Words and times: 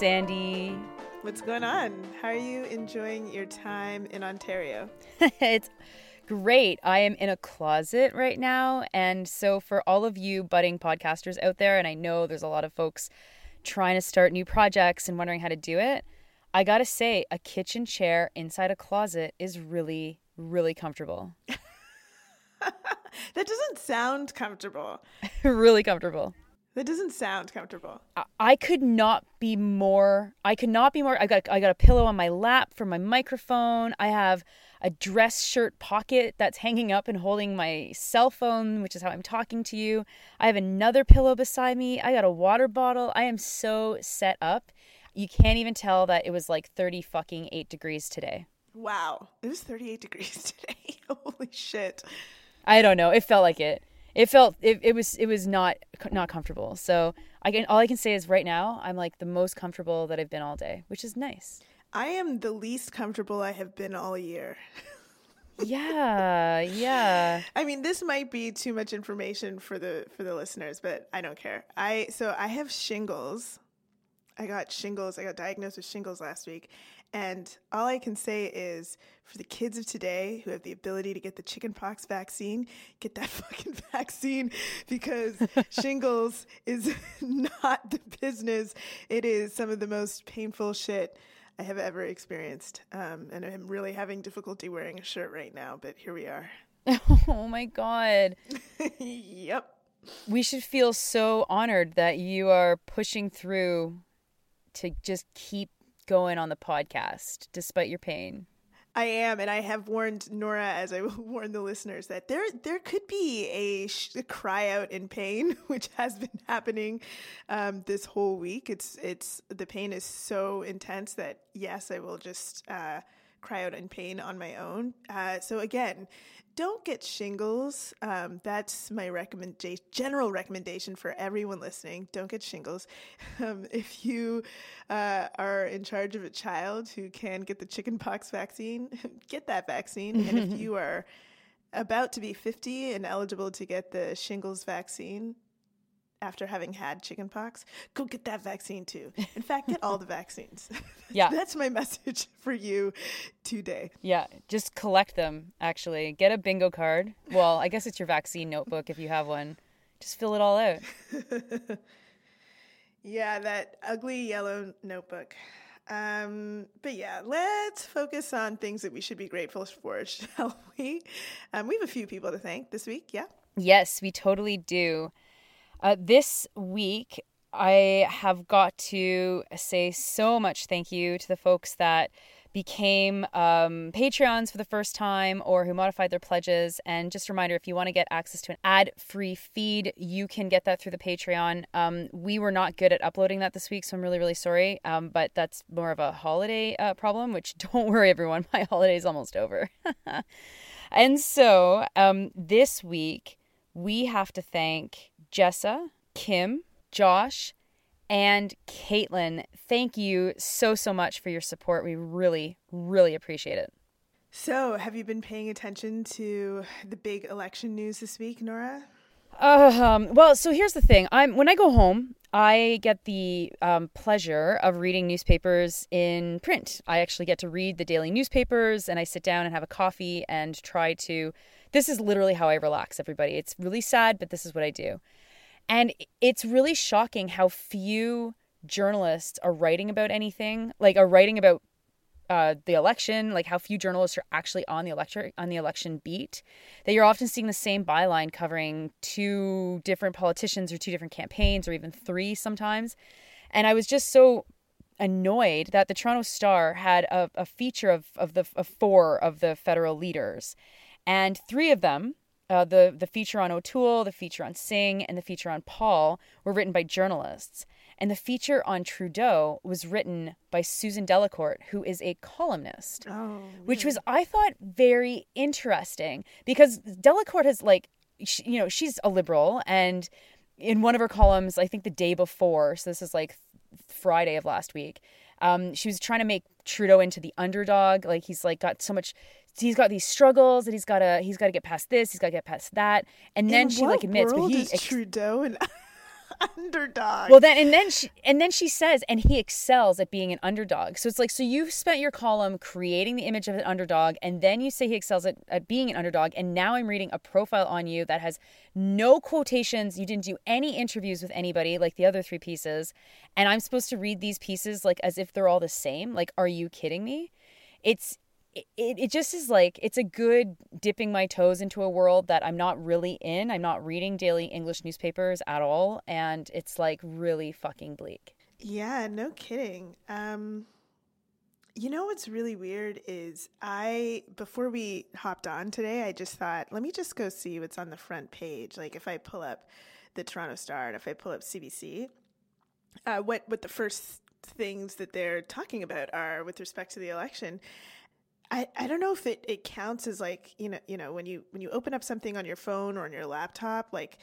Sandy. 0.00 0.78
What's 1.20 1.42
going 1.42 1.62
on? 1.62 1.92
How 2.22 2.28
are 2.28 2.34
you 2.34 2.64
enjoying 2.64 3.30
your 3.30 3.44
time 3.44 4.06
in 4.06 4.24
Ontario? 4.24 4.88
it's 5.20 5.68
great. 6.26 6.80
I 6.82 7.00
am 7.00 7.16
in 7.16 7.28
a 7.28 7.36
closet 7.36 8.14
right 8.14 8.40
now. 8.40 8.84
And 8.94 9.28
so, 9.28 9.60
for 9.60 9.86
all 9.86 10.06
of 10.06 10.16
you 10.16 10.42
budding 10.42 10.78
podcasters 10.78 11.36
out 11.42 11.58
there, 11.58 11.76
and 11.76 11.86
I 11.86 11.92
know 11.92 12.26
there's 12.26 12.42
a 12.42 12.48
lot 12.48 12.64
of 12.64 12.72
folks 12.72 13.10
trying 13.62 13.94
to 13.94 14.00
start 14.00 14.32
new 14.32 14.46
projects 14.46 15.06
and 15.06 15.18
wondering 15.18 15.40
how 15.40 15.48
to 15.48 15.56
do 15.56 15.78
it, 15.78 16.06
I 16.54 16.64
gotta 16.64 16.86
say, 16.86 17.26
a 17.30 17.38
kitchen 17.38 17.84
chair 17.84 18.30
inside 18.34 18.70
a 18.70 18.76
closet 18.76 19.34
is 19.38 19.60
really, 19.60 20.18
really 20.38 20.72
comfortable. 20.72 21.34
that 22.58 23.46
doesn't 23.46 23.78
sound 23.78 24.34
comfortable. 24.34 25.02
really 25.44 25.82
comfortable. 25.82 26.34
That 26.80 26.86
doesn't 26.86 27.12
sound 27.12 27.52
comfortable. 27.52 28.00
I 28.38 28.56
could 28.56 28.80
not 28.80 29.26
be 29.38 29.54
more. 29.54 30.32
I 30.46 30.54
could 30.54 30.70
not 30.70 30.94
be 30.94 31.02
more. 31.02 31.20
I 31.20 31.26
got 31.26 31.46
I 31.50 31.60
got 31.60 31.70
a 31.70 31.74
pillow 31.74 32.06
on 32.06 32.16
my 32.16 32.30
lap 32.30 32.72
for 32.72 32.86
my 32.86 32.96
microphone. 32.96 33.94
I 33.98 34.08
have 34.08 34.42
a 34.80 34.88
dress 34.88 35.44
shirt 35.44 35.78
pocket 35.78 36.36
that's 36.38 36.56
hanging 36.56 36.90
up 36.90 37.06
and 37.06 37.18
holding 37.18 37.54
my 37.54 37.90
cell 37.94 38.30
phone, 38.30 38.80
which 38.80 38.96
is 38.96 39.02
how 39.02 39.10
I'm 39.10 39.20
talking 39.20 39.62
to 39.64 39.76
you. 39.76 40.06
I 40.40 40.46
have 40.46 40.56
another 40.56 41.04
pillow 41.04 41.34
beside 41.34 41.76
me. 41.76 42.00
I 42.00 42.14
got 42.14 42.24
a 42.24 42.30
water 42.30 42.66
bottle. 42.66 43.12
I 43.14 43.24
am 43.24 43.36
so 43.36 43.98
set 44.00 44.38
up. 44.40 44.72
You 45.12 45.28
can't 45.28 45.58
even 45.58 45.74
tell 45.74 46.06
that 46.06 46.24
it 46.24 46.30
was 46.30 46.48
like 46.48 46.70
30 46.70 47.02
fucking 47.02 47.50
8 47.52 47.68
degrees 47.68 48.08
today. 48.08 48.46
Wow. 48.72 49.28
It 49.42 49.48
was 49.48 49.60
38 49.60 50.00
degrees 50.00 50.54
today. 50.58 50.96
Holy 51.10 51.50
shit. 51.50 52.02
I 52.64 52.80
don't 52.80 52.96
know. 52.96 53.10
It 53.10 53.24
felt 53.24 53.42
like 53.42 53.60
it. 53.60 53.82
It 54.20 54.28
felt 54.28 54.54
it, 54.60 54.80
it 54.82 54.94
was 54.94 55.14
it 55.14 55.24
was 55.24 55.46
not 55.46 55.78
not 56.12 56.28
comfortable. 56.28 56.76
So 56.76 57.14
I 57.40 57.50
can 57.50 57.64
all 57.70 57.78
I 57.78 57.86
can 57.86 57.96
say 57.96 58.14
is 58.14 58.28
right 58.28 58.44
now 58.44 58.78
I'm 58.84 58.94
like 58.94 59.18
the 59.18 59.24
most 59.24 59.56
comfortable 59.56 60.06
that 60.08 60.20
I've 60.20 60.28
been 60.28 60.42
all 60.42 60.56
day, 60.56 60.84
which 60.88 61.04
is 61.04 61.16
nice. 61.16 61.62
I 61.94 62.08
am 62.08 62.40
the 62.40 62.52
least 62.52 62.92
comfortable 62.92 63.40
I 63.40 63.52
have 63.52 63.74
been 63.74 63.94
all 63.94 64.18
year. 64.18 64.58
yeah, 65.64 66.60
yeah. 66.60 67.40
I 67.56 67.64
mean, 67.64 67.80
this 67.80 68.02
might 68.02 68.30
be 68.30 68.52
too 68.52 68.74
much 68.74 68.92
information 68.92 69.58
for 69.58 69.78
the 69.78 70.04
for 70.14 70.22
the 70.22 70.34
listeners, 70.34 70.80
but 70.80 71.08
I 71.14 71.22
don't 71.22 71.38
care. 71.38 71.64
I 71.74 72.08
so 72.10 72.34
I 72.36 72.48
have 72.48 72.70
shingles. 72.70 73.58
I 74.36 74.44
got 74.44 74.70
shingles. 74.70 75.18
I 75.18 75.24
got 75.24 75.36
diagnosed 75.36 75.78
with 75.78 75.86
shingles 75.86 76.20
last 76.20 76.46
week, 76.46 76.68
and 77.12 77.56
all 77.72 77.86
I 77.86 77.98
can 77.98 78.14
say 78.14 78.46
is 78.46 78.96
for 79.24 79.38
the 79.38 79.44
kids 79.44 79.78
of 79.78 79.86
today 79.86 80.42
who 80.44 80.50
have 80.50 80.62
the 80.62 80.72
ability 80.72 81.14
to 81.14 81.20
get 81.20 81.36
the 81.36 81.42
chickenpox 81.42 82.06
vaccine, 82.06 82.66
get 83.00 83.14
that 83.16 83.28
fucking 83.28 83.74
vaccine 83.92 84.50
because 84.88 85.34
shingles 85.70 86.46
is 86.66 86.94
not 87.20 87.90
the 87.90 88.00
business. 88.20 88.74
It 89.08 89.24
is 89.24 89.54
some 89.54 89.70
of 89.70 89.80
the 89.80 89.86
most 89.86 90.24
painful 90.26 90.72
shit 90.72 91.16
I 91.58 91.62
have 91.62 91.78
ever 91.78 92.02
experienced. 92.02 92.82
Um, 92.92 93.28
and 93.32 93.44
I'm 93.44 93.66
really 93.66 93.92
having 93.92 94.22
difficulty 94.22 94.68
wearing 94.68 94.98
a 94.98 95.04
shirt 95.04 95.32
right 95.32 95.54
now, 95.54 95.78
but 95.80 95.96
here 95.96 96.14
we 96.14 96.26
are. 96.26 96.48
Oh 97.28 97.46
my 97.46 97.66
God. 97.66 98.36
yep. 98.98 99.74
We 100.26 100.42
should 100.42 100.64
feel 100.64 100.92
so 100.92 101.44
honored 101.50 101.94
that 101.94 102.18
you 102.18 102.48
are 102.48 102.78
pushing 102.78 103.28
through 103.28 104.00
to 104.74 104.92
just 105.02 105.26
keep 105.34 105.68
going 106.10 106.38
on 106.38 106.48
the 106.48 106.56
podcast 106.56 107.46
despite 107.52 107.88
your 107.88 108.00
pain. 108.00 108.44
I 108.96 109.04
am, 109.04 109.38
and 109.38 109.48
I 109.48 109.60
have 109.60 109.86
warned 109.86 110.28
Nora, 110.32 110.72
as 110.72 110.92
I 110.92 111.02
warned 111.16 111.54
the 111.54 111.60
listeners, 111.60 112.08
that 112.08 112.26
there 112.26 112.42
there 112.64 112.80
could 112.80 113.06
be 113.06 113.46
a, 113.46 113.86
sh- 113.86 114.16
a 114.16 114.24
cry 114.24 114.70
out 114.70 114.90
in 114.90 115.06
pain, 115.06 115.56
which 115.68 115.88
has 115.94 116.18
been 116.18 116.40
happening 116.48 117.00
um, 117.48 117.84
this 117.86 118.04
whole 118.04 118.38
week. 118.38 118.68
It's 118.68 118.96
it's 119.00 119.40
the 119.50 119.66
pain 119.66 119.92
is 119.92 120.02
so 120.02 120.62
intense 120.62 121.14
that 121.14 121.38
yes, 121.54 121.92
I 121.92 122.00
will 122.00 122.18
just 122.18 122.68
uh, 122.68 123.02
cry 123.40 123.62
out 123.62 123.74
in 123.74 123.88
pain 123.88 124.18
on 124.18 124.36
my 124.36 124.56
own. 124.56 124.94
Uh, 125.08 125.38
so 125.38 125.60
again, 125.60 126.08
don't 126.60 126.84
get 126.84 127.02
shingles. 127.02 127.94
Um, 128.02 128.38
that's 128.44 128.90
my 128.90 129.08
recommendation, 129.08 129.82
general 129.92 130.30
recommendation 130.30 130.94
for 130.94 131.14
everyone 131.16 131.58
listening. 131.58 132.06
Don't 132.12 132.30
get 132.30 132.42
shingles. 132.42 132.86
Um, 133.42 133.64
if 133.70 134.04
you 134.04 134.42
uh, 134.90 135.28
are 135.38 135.64
in 135.64 135.82
charge 135.82 136.14
of 136.14 136.24
a 136.24 136.28
child 136.28 136.90
who 136.90 137.08
can 137.08 137.40
get 137.40 137.58
the 137.58 137.64
chickenpox 137.64 138.30
vaccine, 138.30 138.90
get 139.30 139.46
that 139.46 139.66
vaccine. 139.66 140.28
and 140.28 140.38
if 140.38 140.60
you 140.60 140.74
are 140.74 141.06
about 141.72 142.12
to 142.12 142.20
be 142.20 142.34
50 142.34 142.92
and 142.92 143.06
eligible 143.06 143.50
to 143.52 143.64
get 143.64 143.92
the 143.92 144.14
shingles 144.14 144.64
vaccine, 144.64 145.36
after 146.22 146.46
having 146.46 146.72
had 146.72 147.02
chickenpox, 147.02 147.64
go 147.94 148.04
get 148.04 148.24
that 148.24 148.42
vaccine 148.42 148.84
too. 148.84 149.12
In 149.34 149.42
fact, 149.42 149.68
get 149.68 149.82
all 149.82 149.98
the 149.98 150.06
vaccines. 150.06 150.68
Yeah. 151.12 151.28
That's 151.28 151.56
my 151.56 151.68
message 151.68 152.28
for 152.38 152.52
you 152.52 152.92
today. 153.42 153.90
Yeah, 154.00 154.28
just 154.46 154.76
collect 154.76 155.16
them 155.16 155.50
actually. 155.60 156.12
Get 156.12 156.30
a 156.30 156.38
bingo 156.38 156.70
card. 156.70 157.14
Well, 157.32 157.58
I 157.58 157.66
guess 157.66 157.84
it's 157.84 157.98
your 157.98 158.06
vaccine 158.06 158.48
notebook 158.48 158.90
if 158.90 158.96
you 158.96 159.08
have 159.08 159.26
one. 159.26 159.56
Just 159.98 160.20
fill 160.20 160.36
it 160.36 160.40
all 160.40 160.56
out. 160.56 160.78
yeah, 163.02 163.40
that 163.40 163.74
ugly 163.82 164.20
yellow 164.28 164.72
notebook. 164.84 165.34
Um, 165.88 166.66
but 166.80 166.94
yeah, 166.94 167.22
let's 167.24 167.84
focus 167.84 168.32
on 168.32 168.56
things 168.56 168.82
that 168.82 168.92
we 168.92 169.00
should 169.00 169.18
be 169.18 169.26
grateful 169.26 169.64
for, 169.64 170.04
shall 170.06 170.56
we? 170.78 171.02
Um, 171.52 171.66
we 171.66 171.74
have 171.74 171.82
a 171.82 171.92
few 171.92 172.06
people 172.06 172.30
to 172.30 172.38
thank 172.38 172.70
this 172.70 172.86
week. 172.86 173.08
Yeah. 173.12 173.26
Yes, 173.56 174.00
we 174.00 174.12
totally 174.12 174.56
do. 174.56 175.10
Uh, 175.82 175.96
this 175.98 176.46
week, 176.54 177.22
I 177.52 178.06
have 178.08 178.46
got 178.46 178.76
to 178.78 179.42
say 179.56 179.90
so 179.90 180.38
much 180.38 180.66
thank 180.66 180.92
you 180.92 181.18
to 181.18 181.28
the 181.28 181.36
folks 181.36 181.74
that 181.76 182.10
became 182.52 183.24
um, 183.32 183.90
Patreons 183.92 184.50
for 184.50 184.58
the 184.58 184.64
first 184.64 184.94
time 184.94 185.40
or 185.46 185.64
who 185.64 185.72
modified 185.72 186.10
their 186.10 186.18
pledges. 186.18 186.80
And 186.84 187.10
just 187.10 187.28
a 187.28 187.32
reminder 187.32 187.54
if 187.54 187.66
you 187.66 187.74
want 187.74 187.86
to 187.86 187.92
get 187.92 188.08
access 188.10 188.42
to 188.42 188.52
an 188.52 188.58
ad 188.64 188.90
free 188.98 189.34
feed, 189.34 189.92
you 189.96 190.26
can 190.26 190.48
get 190.48 190.64
that 190.64 190.80
through 190.80 190.90
the 190.90 190.98
Patreon. 190.98 191.64
Um, 191.74 192.08
we 192.12 192.38
were 192.38 192.50
not 192.50 192.76
good 192.76 192.92
at 192.92 193.02
uploading 193.02 193.38
that 193.38 193.52
this 193.52 193.70
week, 193.70 193.84
so 193.84 193.96
I'm 193.96 194.02
really, 194.02 194.18
really 194.18 194.34
sorry. 194.34 194.80
Um, 194.84 195.08
but 195.08 195.30
that's 195.34 195.62
more 195.72 195.92
of 195.92 195.98
a 195.98 196.12
holiday 196.12 196.76
uh, 196.78 196.94
problem, 196.94 197.32
which 197.32 197.54
don't 197.72 197.88
worry, 197.88 198.10
everyone, 198.10 198.46
my 198.52 198.66
holiday 198.68 198.96
is 198.96 199.06
almost 199.06 199.36
over. 199.36 199.70
and 200.90 201.20
so 201.20 201.86
um, 201.96 202.32
this 202.34 202.82
week, 202.84 203.38
we 203.74 204.06
have 204.06 204.32
to 204.32 204.42
thank 204.42 205.09
Jessa, 205.32 205.88
Kim, 206.14 206.62
Josh, 206.90 207.54
and 208.08 208.54
Caitlin. 208.66 209.44
Thank 209.68 209.96
you 209.96 210.34
so, 210.36 210.74
so 210.74 210.92
much 210.92 211.20
for 211.20 211.30
your 211.30 211.40
support. 211.40 211.84
We 211.84 211.94
really, 211.94 212.56
really 212.72 213.14
appreciate 213.14 213.58
it. 213.58 213.72
So, 214.32 214.76
have 214.76 214.94
you 214.94 215.04
been 215.04 215.22
paying 215.22 215.48
attention 215.48 216.04
to 216.04 216.64
the 216.88 216.96
big 216.96 217.24
election 217.24 217.74
news 217.74 217.98
this 217.98 218.18
week, 218.18 218.40
Nora? 218.40 218.84
Um, 219.40 220.14
well, 220.14 220.36
so 220.36 220.52
here's 220.52 220.72
the 220.72 220.80
thing. 220.80 221.08
I'm 221.10 221.34
when 221.34 221.48
I 221.48 221.54
go 221.54 221.70
home, 221.70 222.14
I 222.32 222.78
get 222.82 223.04
the 223.06 223.52
um, 223.60 223.90
pleasure 223.94 224.58
of 224.62 224.76
reading 224.76 225.06
newspapers 225.06 225.86
in 225.90 226.40
print. 226.40 226.80
I 226.86 226.98
actually 226.98 227.26
get 227.26 227.38
to 227.38 227.48
read 227.48 227.78
the 227.78 227.84
daily 227.84 228.10
newspapers, 228.10 228.88
and 228.88 228.98
I 228.98 229.04
sit 229.04 229.22
down 229.22 229.46
and 229.46 229.54
have 229.54 229.62
a 229.62 229.68
coffee 229.68 230.24
and 230.28 230.60
try 230.62 230.94
to. 230.94 231.32
This 231.72 231.88
is 231.88 232.00
literally 232.00 232.34
how 232.34 232.48
I 232.48 232.54
relax, 232.54 233.00
everybody. 233.00 233.34
It's 233.34 233.54
really 233.58 233.80
sad, 233.80 234.18
but 234.18 234.30
this 234.30 234.44
is 234.44 234.54
what 234.54 234.64
I 234.64 234.70
do. 234.70 235.00
And 235.70 235.94
it's 236.20 236.44
really 236.44 236.74
shocking 236.74 237.28
how 237.28 237.48
few 237.48 238.34
journalists 238.66 239.38
are 239.40 239.52
writing 239.52 239.88
about 239.88 240.10
anything, 240.10 240.72
like 240.80 240.96
are 240.96 241.06
writing 241.06 241.38
about 241.38 241.62
uh, 242.28 242.56
the 242.66 242.74
election, 242.74 243.32
like 243.32 243.46
how 243.46 243.56
few 243.56 243.78
journalists 243.78 244.18
are 244.18 244.24
actually 244.32 244.66
on 244.66 244.84
the 244.84 244.90
election 244.90 245.30
on 245.38 245.48
the 245.48 245.54
election 245.54 246.00
beat. 246.02 246.42
That 246.84 246.92
you're 246.92 247.04
often 247.04 247.28
seeing 247.28 247.46
the 247.46 247.52
same 247.52 247.84
byline 247.84 248.32
covering 248.32 248.90
two 249.00 249.80
different 249.84 250.16
politicians 250.16 250.72
or 250.72 250.76
two 250.76 250.90
different 250.90 251.12
campaigns 251.12 251.68
or 251.68 251.72
even 251.72 251.92
three 251.92 252.34
sometimes. 252.34 252.96
And 253.52 253.64
I 253.64 253.72
was 253.72 253.86
just 253.86 254.10
so 254.10 254.46
annoyed 254.98 255.68
that 255.68 255.86
the 255.86 255.94
Toronto 255.94 256.22
Star 256.22 256.74
had 256.74 257.04
a, 257.12 257.30
a 257.36 257.46
feature 257.46 257.90
of 257.90 258.06
of 258.16 258.34
the 258.34 258.44
of 258.56 258.66
four 258.66 259.22
of 259.22 259.38
the 259.38 259.54
federal 259.54 259.96
leaders, 259.96 260.56
and 261.06 261.38
three 261.48 261.70
of 261.70 261.80
them 261.80 262.16
uh, 262.50 262.64
the 262.64 262.94
the 262.96 263.06
feature 263.06 263.40
on 263.40 263.52
O'Toole, 263.52 264.04
the 264.04 264.12
feature 264.12 264.44
on 264.44 264.54
Singh, 264.54 265.04
and 265.04 265.16
the 265.16 265.22
feature 265.22 265.48
on 265.48 265.62
Paul 265.62 266.20
were 266.44 266.52
written 266.52 266.72
by 266.72 266.82
journalists, 266.82 267.64
and 267.96 268.10
the 268.10 268.16
feature 268.16 268.66
on 268.66 268.82
Trudeau 268.82 269.60
was 269.62 269.86
written 269.86 270.34
by 270.50 270.60
Susan 270.60 271.06
Delacourt, 271.06 271.58
who 271.70 271.84
is 271.84 272.02
a 272.02 272.18
columnist, 272.20 273.06
oh, 273.08 273.40
which 273.64 273.84
was 273.84 273.98
I 274.06 274.24
thought 274.24 274.54
very 274.60 275.28
interesting 275.36 276.24
because 276.44 276.78
Delacourt 276.78 277.46
has 277.46 277.62
like, 277.62 277.88
she, 278.24 278.42
you 278.44 278.58
know, 278.58 278.68
she's 278.68 278.98
a 279.04 279.08
liberal, 279.08 279.62
and 279.64 280.10
in 280.58 280.82
one 280.82 280.96
of 280.96 281.00
her 281.00 281.08
columns, 281.08 281.56
I 281.56 281.68
think 281.68 281.84
the 281.84 281.90
day 281.90 282.14
before, 282.14 282.74
so 282.74 282.90
this 282.90 283.00
is 283.00 283.14
like 283.14 283.36
Friday 283.86 284.34
of 284.34 284.44
last 284.44 284.74
week, 284.74 285.00
um, 285.40 285.72
she 285.74 285.88
was 285.88 285.98
trying 286.00 286.18
to 286.18 286.24
make 286.24 286.44
Trudeau 286.64 287.00
into 287.00 287.20
the 287.20 287.32
underdog. 287.38 288.04
Like 288.04 288.24
he's 288.24 288.44
like 288.44 288.60
got 288.60 288.82
so 288.82 288.92
much 288.92 289.14
he's 289.58 289.74
got 289.74 289.90
these 289.90 290.04
struggles 290.04 290.66
and 290.66 290.74
he's 290.74 290.84
got 290.84 291.00
to 291.00 291.20
he's 291.22 291.36
got 291.36 291.46
to 291.46 291.52
get 291.52 291.62
past 291.62 291.90
this, 291.90 292.12
he's 292.12 292.18
got 292.18 292.28
to 292.28 292.32
get 292.32 292.44
past 292.44 292.74
that, 292.74 293.04
and 293.36 293.50
then 293.50 293.62
In 293.62 293.68
she 293.70 293.86
like 293.86 294.04
admits, 294.04 294.32
but 294.32 294.48
he 294.48 294.60
is 294.62 294.72
ex- 294.72 294.84
Trudeau 294.84 295.42
an 295.42 295.58
underdog. 296.56 297.30
well 297.30 297.40
then 297.40 297.58
and 297.58 297.72
then 297.72 297.90
she 297.90 298.10
and 298.24 298.40
then 298.40 298.50
she 298.50 298.66
says 298.68 299.02
and 299.08 299.20
he 299.20 299.38
excels 299.38 300.00
at 300.00 300.10
being 300.10 300.32
an 300.32 300.38
underdog. 300.42 300.96
So 300.96 301.08
it's 301.08 301.18
like 301.18 301.30
so 301.30 301.42
you've 301.42 301.72
spent 301.72 301.98
your 302.00 302.10
column 302.10 302.56
creating 302.56 303.16
the 303.16 303.24
image 303.24 303.48
of 303.48 303.56
an 303.56 303.62
underdog 303.64 304.14
and 304.22 304.40
then 304.40 304.60
you 304.60 304.70
say 304.70 304.88
he 304.88 304.94
excels 304.94 305.26
at, 305.26 305.36
at 305.48 305.68
being 305.68 305.90
an 305.90 305.96
underdog 305.96 306.32
and 306.36 306.54
now 306.54 306.74
i'm 306.76 306.86
reading 306.86 307.10
a 307.12 307.18
profile 307.18 307.66
on 307.66 307.86
you 307.86 308.04
that 308.06 308.20
has 308.20 308.38
no 308.74 309.20
quotations. 309.20 309.98
You 309.98 310.06
didn't 310.06 310.24
do 310.24 310.38
any 310.46 310.76
interviews 310.76 311.20
with 311.20 311.32
anybody 311.34 311.76
like 311.76 311.96
the 311.96 312.06
other 312.06 312.22
three 312.22 312.38
pieces 312.38 312.94
and 313.36 313.48
i'm 313.48 313.60
supposed 313.60 313.90
to 313.90 313.98
read 313.98 314.20
these 314.20 314.38
pieces 314.38 314.84
like 314.84 315.00
as 315.02 315.18
if 315.18 315.32
they're 315.32 315.48
all 315.48 315.60
the 315.60 315.68
same? 315.68 316.14
Like 316.14 316.30
are 316.38 316.48
you 316.48 316.68
kidding 316.70 317.04
me? 317.04 317.32
It's 317.82 318.18
it, 318.54 318.66
it 318.76 319.10
just 319.10 319.32
is 319.34 319.48
like 319.48 319.78
it's 319.82 319.96
a 319.96 320.02
good 320.02 320.56
dipping 320.78 321.12
my 321.12 321.26
toes 321.26 321.60
into 321.60 321.82
a 321.82 321.88
world 321.88 322.28
that 322.28 322.44
I'm 322.44 322.56
not 322.56 322.82
really 322.82 323.12
in. 323.20 323.50
I'm 323.50 323.62
not 323.62 323.84
reading 323.84 324.16
daily 324.16 324.46
English 324.46 324.84
newspapers 324.84 325.40
at 325.46 325.62
all 325.62 326.02
and 326.08 326.50
it's 326.52 326.78
like 326.78 327.00
really 327.02 327.52
fucking 327.52 327.94
bleak. 327.94 328.34
Yeah, 328.58 329.06
no 329.08 329.30
kidding. 329.30 329.96
Um, 330.08 330.66
you 331.74 331.88
know 331.88 332.06
what's 332.06 332.28
really 332.28 332.56
weird 332.56 333.00
is 333.06 333.48
I 333.62 334.24
before 334.36 334.68
we 334.68 335.06
hopped 335.16 335.46
on 335.46 335.70
today, 335.70 336.02
I 336.02 336.12
just 336.12 336.34
thought, 336.34 336.68
let 336.72 336.82
me 336.82 336.90
just 336.90 337.14
go 337.16 337.28
see 337.28 337.60
what's 337.60 337.78
on 337.78 337.90
the 337.90 337.96
front 337.96 338.30
page. 338.30 338.76
Like 338.76 338.96
if 338.96 339.06
I 339.06 339.18
pull 339.18 339.42
up 339.42 339.68
the 340.14 340.24
Toronto 340.24 340.56
Star 340.56 340.88
and 340.88 340.96
if 340.96 341.06
I 341.06 341.12
pull 341.12 341.32
up 341.32 341.42
CBC, 341.42 342.08
uh, 343.06 343.18
what 343.18 343.44
what 343.46 343.62
the 343.62 343.68
first 343.68 344.20
things 344.42 344.96
that 344.96 345.12
they're 345.12 345.42
talking 345.42 345.82
about 345.82 346.12
are 346.12 346.44
with 346.44 346.60
respect 346.60 346.92
to 346.94 347.00
the 347.00 347.10
election. 347.10 347.60
I, 348.52 348.66
I 348.76 348.86
don't 348.88 348.98
know 349.00 349.12
if 349.12 349.26
it, 349.26 349.44
it 349.46 349.62
counts 349.64 350.06
as 350.08 350.20
like 350.20 350.54
you 350.58 350.68
know 350.68 350.78
you 350.88 350.96
know 350.96 351.12
when 351.12 351.24
you 351.26 351.44
when 351.52 351.62
you 351.62 351.70
open 351.70 351.94
up 351.94 352.02
something 352.02 352.36
on 352.36 352.44
your 352.44 352.56
phone 352.56 352.96
or 352.96 353.04
on 353.04 353.12
your 353.12 353.26
laptop 353.26 353.88
like 353.92 354.18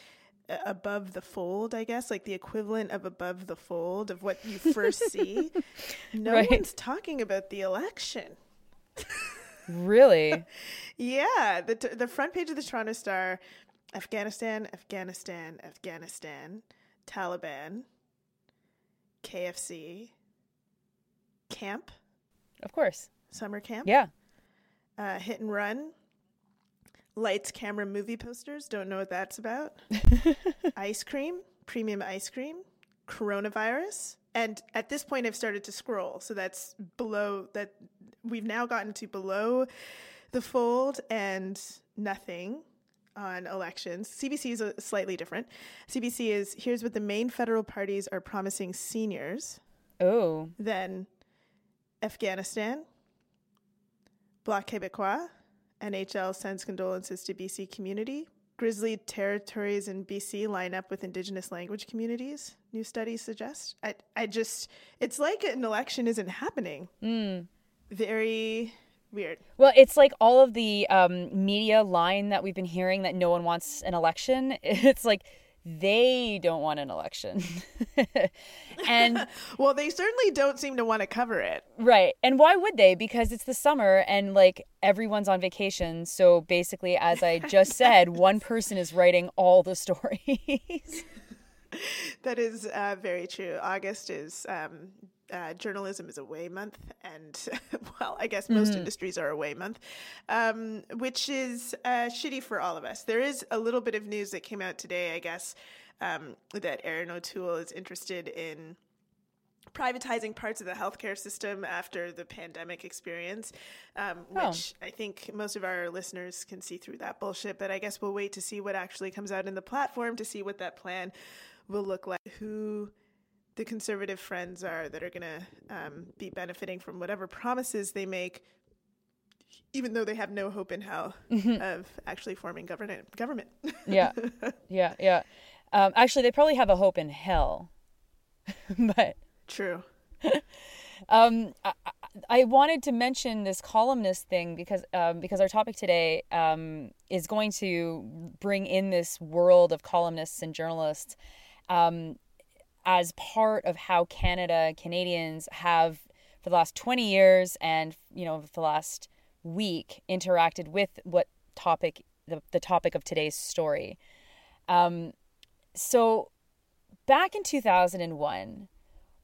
uh, 0.50 0.58
above 0.66 1.14
the 1.14 1.22
fold 1.22 1.74
I 1.74 1.84
guess 1.86 2.12
like 2.12 2.26
the 2.26 2.34
equivalent 2.34 2.92
of 2.92 3.06
above 3.06 3.48
the 3.48 3.56
fold 3.56 4.12
of 4.12 4.24
what 4.24 4.44
you 4.44 4.58
first 4.60 5.12
see 5.12 5.52
no 6.14 6.34
Right. 6.34 6.50
one's 6.52 6.74
talking 6.74 7.22
about 7.22 7.50
the 7.50 7.62
election 7.62 8.36
Really? 9.70 10.44
yeah 10.98 11.62
the 11.66 11.76
t- 11.76 11.88
the 11.96 12.08
front 12.08 12.34
page 12.34 12.50
of 12.50 12.56
the 12.56 12.64
Toronto 12.64 12.94
Star 12.94 13.40
Afghanistan 13.94 14.68
Afghanistan 14.74 15.60
Afghanistan 15.64 16.62
Taliban 17.06 17.84
KFC 19.24 20.10
camp 21.50 21.92
of 22.64 22.72
course. 22.72 23.10
summer 23.32 23.60
camp 23.60 23.88
Yeah. 23.88 24.08
Uh, 24.98 25.20
hit 25.20 25.40
and 25.40 25.52
run, 25.52 25.92
lights, 27.16 27.52
camera, 27.52 27.86
movie 27.86 28.18
posters. 28.18 28.68
Don't 28.68 28.90
know 28.90 28.98
what 28.98 29.10
that's 29.10 29.38
about. 29.38 29.74
ice 30.78 31.04
cream, 31.04 31.40
premium 31.66 32.02
ice 32.02 32.30
cream, 32.30 32.58
coronavirus, 33.08 34.18
and 34.38 34.62
at 34.76 34.88
this 34.88 35.04
point, 35.04 35.26
I've 35.26 35.36
started 35.36 35.64
to 35.64 35.72
scroll. 35.72 36.20
So 36.20 36.36
that's 36.36 36.76
below 36.98 37.48
that. 37.54 37.74
We've 38.24 38.46
now 38.46 38.68
gotten 38.68 38.94
to 38.94 39.08
below 39.08 39.66
the 40.32 40.42
fold 40.42 41.00
and 41.10 41.60
nothing 41.96 42.62
on 43.16 43.48
elections. 43.48 44.10
CBC 44.10 44.52
is 44.52 44.62
a 44.62 44.80
slightly 44.80 45.18
different. 45.18 45.48
CBC 45.90 46.28
is 46.30 46.56
here's 46.58 46.84
what 46.84 46.94
the 46.94 47.00
main 47.00 47.30
federal 47.30 47.64
parties 47.64 48.08
are 48.10 48.22
promising 48.22 48.74
seniors. 48.74 49.60
Oh. 50.00 50.50
Then 50.60 51.08
Afghanistan, 52.04 52.84
Bloc 54.48 54.66
Québécois, 54.66 55.28
NHL 55.82 56.34
sends 56.34 56.64
condolences 56.64 57.22
to 57.26 57.34
BC 57.34 57.70
community. 57.70 58.30
Grizzly 58.56 58.96
territories 58.96 59.90
in 59.90 60.06
BC 60.06 60.48
line 60.48 60.74
up 60.74 60.90
with 60.90 61.04
Indigenous 61.04 61.52
language 61.52 61.86
communities, 61.86 62.56
new 62.72 62.82
studies 62.82 63.22
suggest. 63.22 63.76
I, 63.84 63.96
I 64.16 64.26
just, 64.26 64.70
it's 65.02 65.20
like 65.20 65.44
an 65.44 65.66
election 65.66 66.08
isn't 66.08 66.30
happening. 66.30 66.88
Very 67.92 68.74
weird. 69.12 69.40
Well, 69.58 69.74
it's 69.76 69.98
like 69.98 70.14
all 70.22 70.42
of 70.42 70.54
the 70.54 70.88
um, 70.90 71.46
media 71.46 71.84
line 71.84 72.30
that 72.30 72.42
we've 72.42 72.56
been 72.56 72.64
hearing 72.64 73.02
that 73.02 73.16
no 73.16 73.30
one 73.30 73.44
wants 73.44 73.82
an 73.82 73.94
election. 73.94 74.58
It's 74.64 75.04
like 75.04 75.24
they 75.68 76.40
don't 76.42 76.62
want 76.62 76.80
an 76.80 76.90
election. 76.90 77.44
and 78.88 79.28
Well, 79.58 79.74
they 79.74 79.90
certainly 79.90 80.32
don't 80.32 80.58
seem 80.60 80.78
to 80.78 80.86
want 80.86 81.02
to 81.02 81.08
cover 81.08 81.42
it. 81.42 81.64
Right. 81.78 82.14
And 82.24 82.40
why 82.40 82.56
would 82.56 82.78
they? 82.78 82.96
Because 82.96 83.32
it's 83.32 83.44
the 83.44 83.54
summer 83.54 84.06
and 84.08 84.34
like 84.34 84.66
everyone's 84.82 85.28
on 85.28 85.42
vacation. 85.42 86.06
So 86.06 86.42
basically, 86.42 86.96
as 86.96 87.22
I 87.22 87.40
just 87.40 87.74
said, 87.74 88.10
one 88.18 88.40
person 88.40 88.78
is 88.78 88.94
writing 88.94 89.30
all 89.36 89.64
the 89.64 89.76
stories. 89.76 91.04
That 92.24 92.40
is 92.40 92.66
uh, 92.66 92.96
very 93.02 93.28
true. 93.28 93.60
August 93.62 94.10
is 94.10 94.46
um, 94.48 94.88
uh, 95.32 95.54
journalism 95.54 96.08
is 96.10 96.18
away 96.18 96.50
month, 96.50 96.78
and 97.04 97.38
well, 98.00 98.18
I 98.20 98.28
guess 98.28 98.50
most 98.50 98.74
industries 98.76 99.18
are 99.18 99.30
away 99.30 99.54
month, 99.54 99.80
um, 100.30 100.84
which 100.98 101.30
is 101.30 101.76
uh, 101.86 102.10
shitty 102.10 102.42
for 102.44 102.60
all 102.62 102.78
of 102.78 102.86
us. 102.86 103.04
There 103.04 103.20
is 103.20 103.46
a 103.52 103.60
little 103.60 103.82
bit 103.82 103.96
of 103.96 104.06
news 104.06 104.32
that 104.32 104.44
came 104.44 104.62
out 104.62 104.78
today, 104.78 105.16
I 105.16 105.20
guess, 105.20 105.56
um, 106.02 106.36
that 106.54 106.82
Erin 106.84 107.12
O'Toole 107.12 107.56
is 107.56 107.72
interested 107.72 108.28
in 108.30 108.76
privatizing 109.74 110.34
parts 110.36 110.60
of 110.60 110.66
the 110.66 110.74
healthcare 110.74 111.16
system 111.18 111.64
after 111.64 112.12
the 112.12 112.26
pandemic 112.26 112.84
experience, 112.84 113.52
um, 113.96 114.26
Oh. 114.36 114.48
which 114.48 114.74
I 114.82 114.90
think 114.90 115.30
most 115.34 115.56
of 115.56 115.64
our 115.64 115.90
listeners 115.90 116.44
can 116.46 116.62
see 116.62 116.78
through 116.78 116.98
that 116.98 117.20
bullshit. 117.20 117.60
But 117.60 117.70
I 117.70 117.78
guess 117.78 118.02
we'll 118.02 118.14
wait 118.14 118.32
to 118.34 118.42
see 118.42 118.60
what 118.60 118.76
actually 118.76 119.12
comes 119.12 119.32
out 119.32 119.48
in 119.48 119.54
the 119.56 119.62
platform 119.62 120.16
to 120.16 120.26
see 120.26 120.42
what 120.42 120.58
that 120.60 120.78
plan 120.78 121.12
will 121.68 121.84
look 121.84 122.08
like. 122.08 122.22
Who 122.40 122.90
the 123.58 123.66
conservative 123.66 124.20
friends 124.20 124.64
are 124.64 124.88
that 124.90 125.04
are 125.04 125.10
going 125.10 125.24
to 125.24 125.76
um, 125.76 126.06
be 126.18 126.30
benefiting 126.30 126.80
from 126.80 127.00
whatever 127.00 127.28
promises 127.28 127.92
they 127.92 128.06
make. 128.06 128.44
Even 129.74 129.94
though 129.94 130.06
they 130.06 130.16
have 130.16 130.32
no 130.32 130.50
hope 130.50 130.72
in 130.72 130.82
hell 130.82 131.14
of 131.62 131.86
actually 132.08 132.36
forming 132.36 132.66
government, 132.66 133.06
government. 133.16 133.50
yeah. 133.86 134.12
Yeah. 134.70 134.94
Yeah. 135.00 135.24
Um, 135.74 135.92
actually, 135.96 136.22
they 136.24 136.32
probably 136.32 136.56
have 136.56 136.70
a 136.70 136.76
hope 136.78 136.98
in 136.98 137.10
hell. 137.10 137.72
but 138.80 139.18
True. 139.48 139.84
Um, 141.10 141.54
I, 141.64 141.74
I- 141.86 141.92
I 142.30 142.44
wanted 142.46 142.82
to 142.84 142.92
mention 142.92 143.44
this 143.44 143.62
columnist 143.62 144.28
thing 144.28 144.56
because 144.56 144.84
um, 144.92 145.20
because 145.20 145.40
our 145.40 145.48
topic 145.48 145.76
today 145.76 146.24
um, 146.32 146.90
is 147.12 147.28
going 147.28 147.52
to 147.60 148.32
bring 148.40 148.66
in 148.66 148.90
this 148.90 149.22
world 149.22 149.72
of 149.72 149.84
columnists 149.84 150.42
and 150.42 150.56
journalists 150.56 151.16
um, 151.70 152.16
as 152.88 153.12
part 153.12 153.66
of 153.66 153.76
how 153.76 154.06
Canada 154.06 154.74
Canadians 154.82 155.48
have 155.52 156.00
for 156.42 156.50
the 156.50 156.56
last 156.56 156.74
twenty 156.74 157.12
years 157.12 157.58
and 157.62 157.96
you 158.12 158.26
know 158.26 158.46
the 158.54 158.62
last 158.62 159.10
week 159.44 160.02
interacted 160.10 160.70
with 160.70 161.00
what 161.04 161.28
topic 161.54 162.04
the, 162.28 162.42
the 162.52 162.60
topic 162.60 162.96
of 162.96 163.04
today's 163.04 163.36
story. 163.36 164.00
Um, 164.70 165.12
so 165.76 166.32
back 167.06 167.36
in 167.36 167.44
two 167.44 167.62
thousand 167.62 168.02
and 168.02 168.18
one 168.18 168.70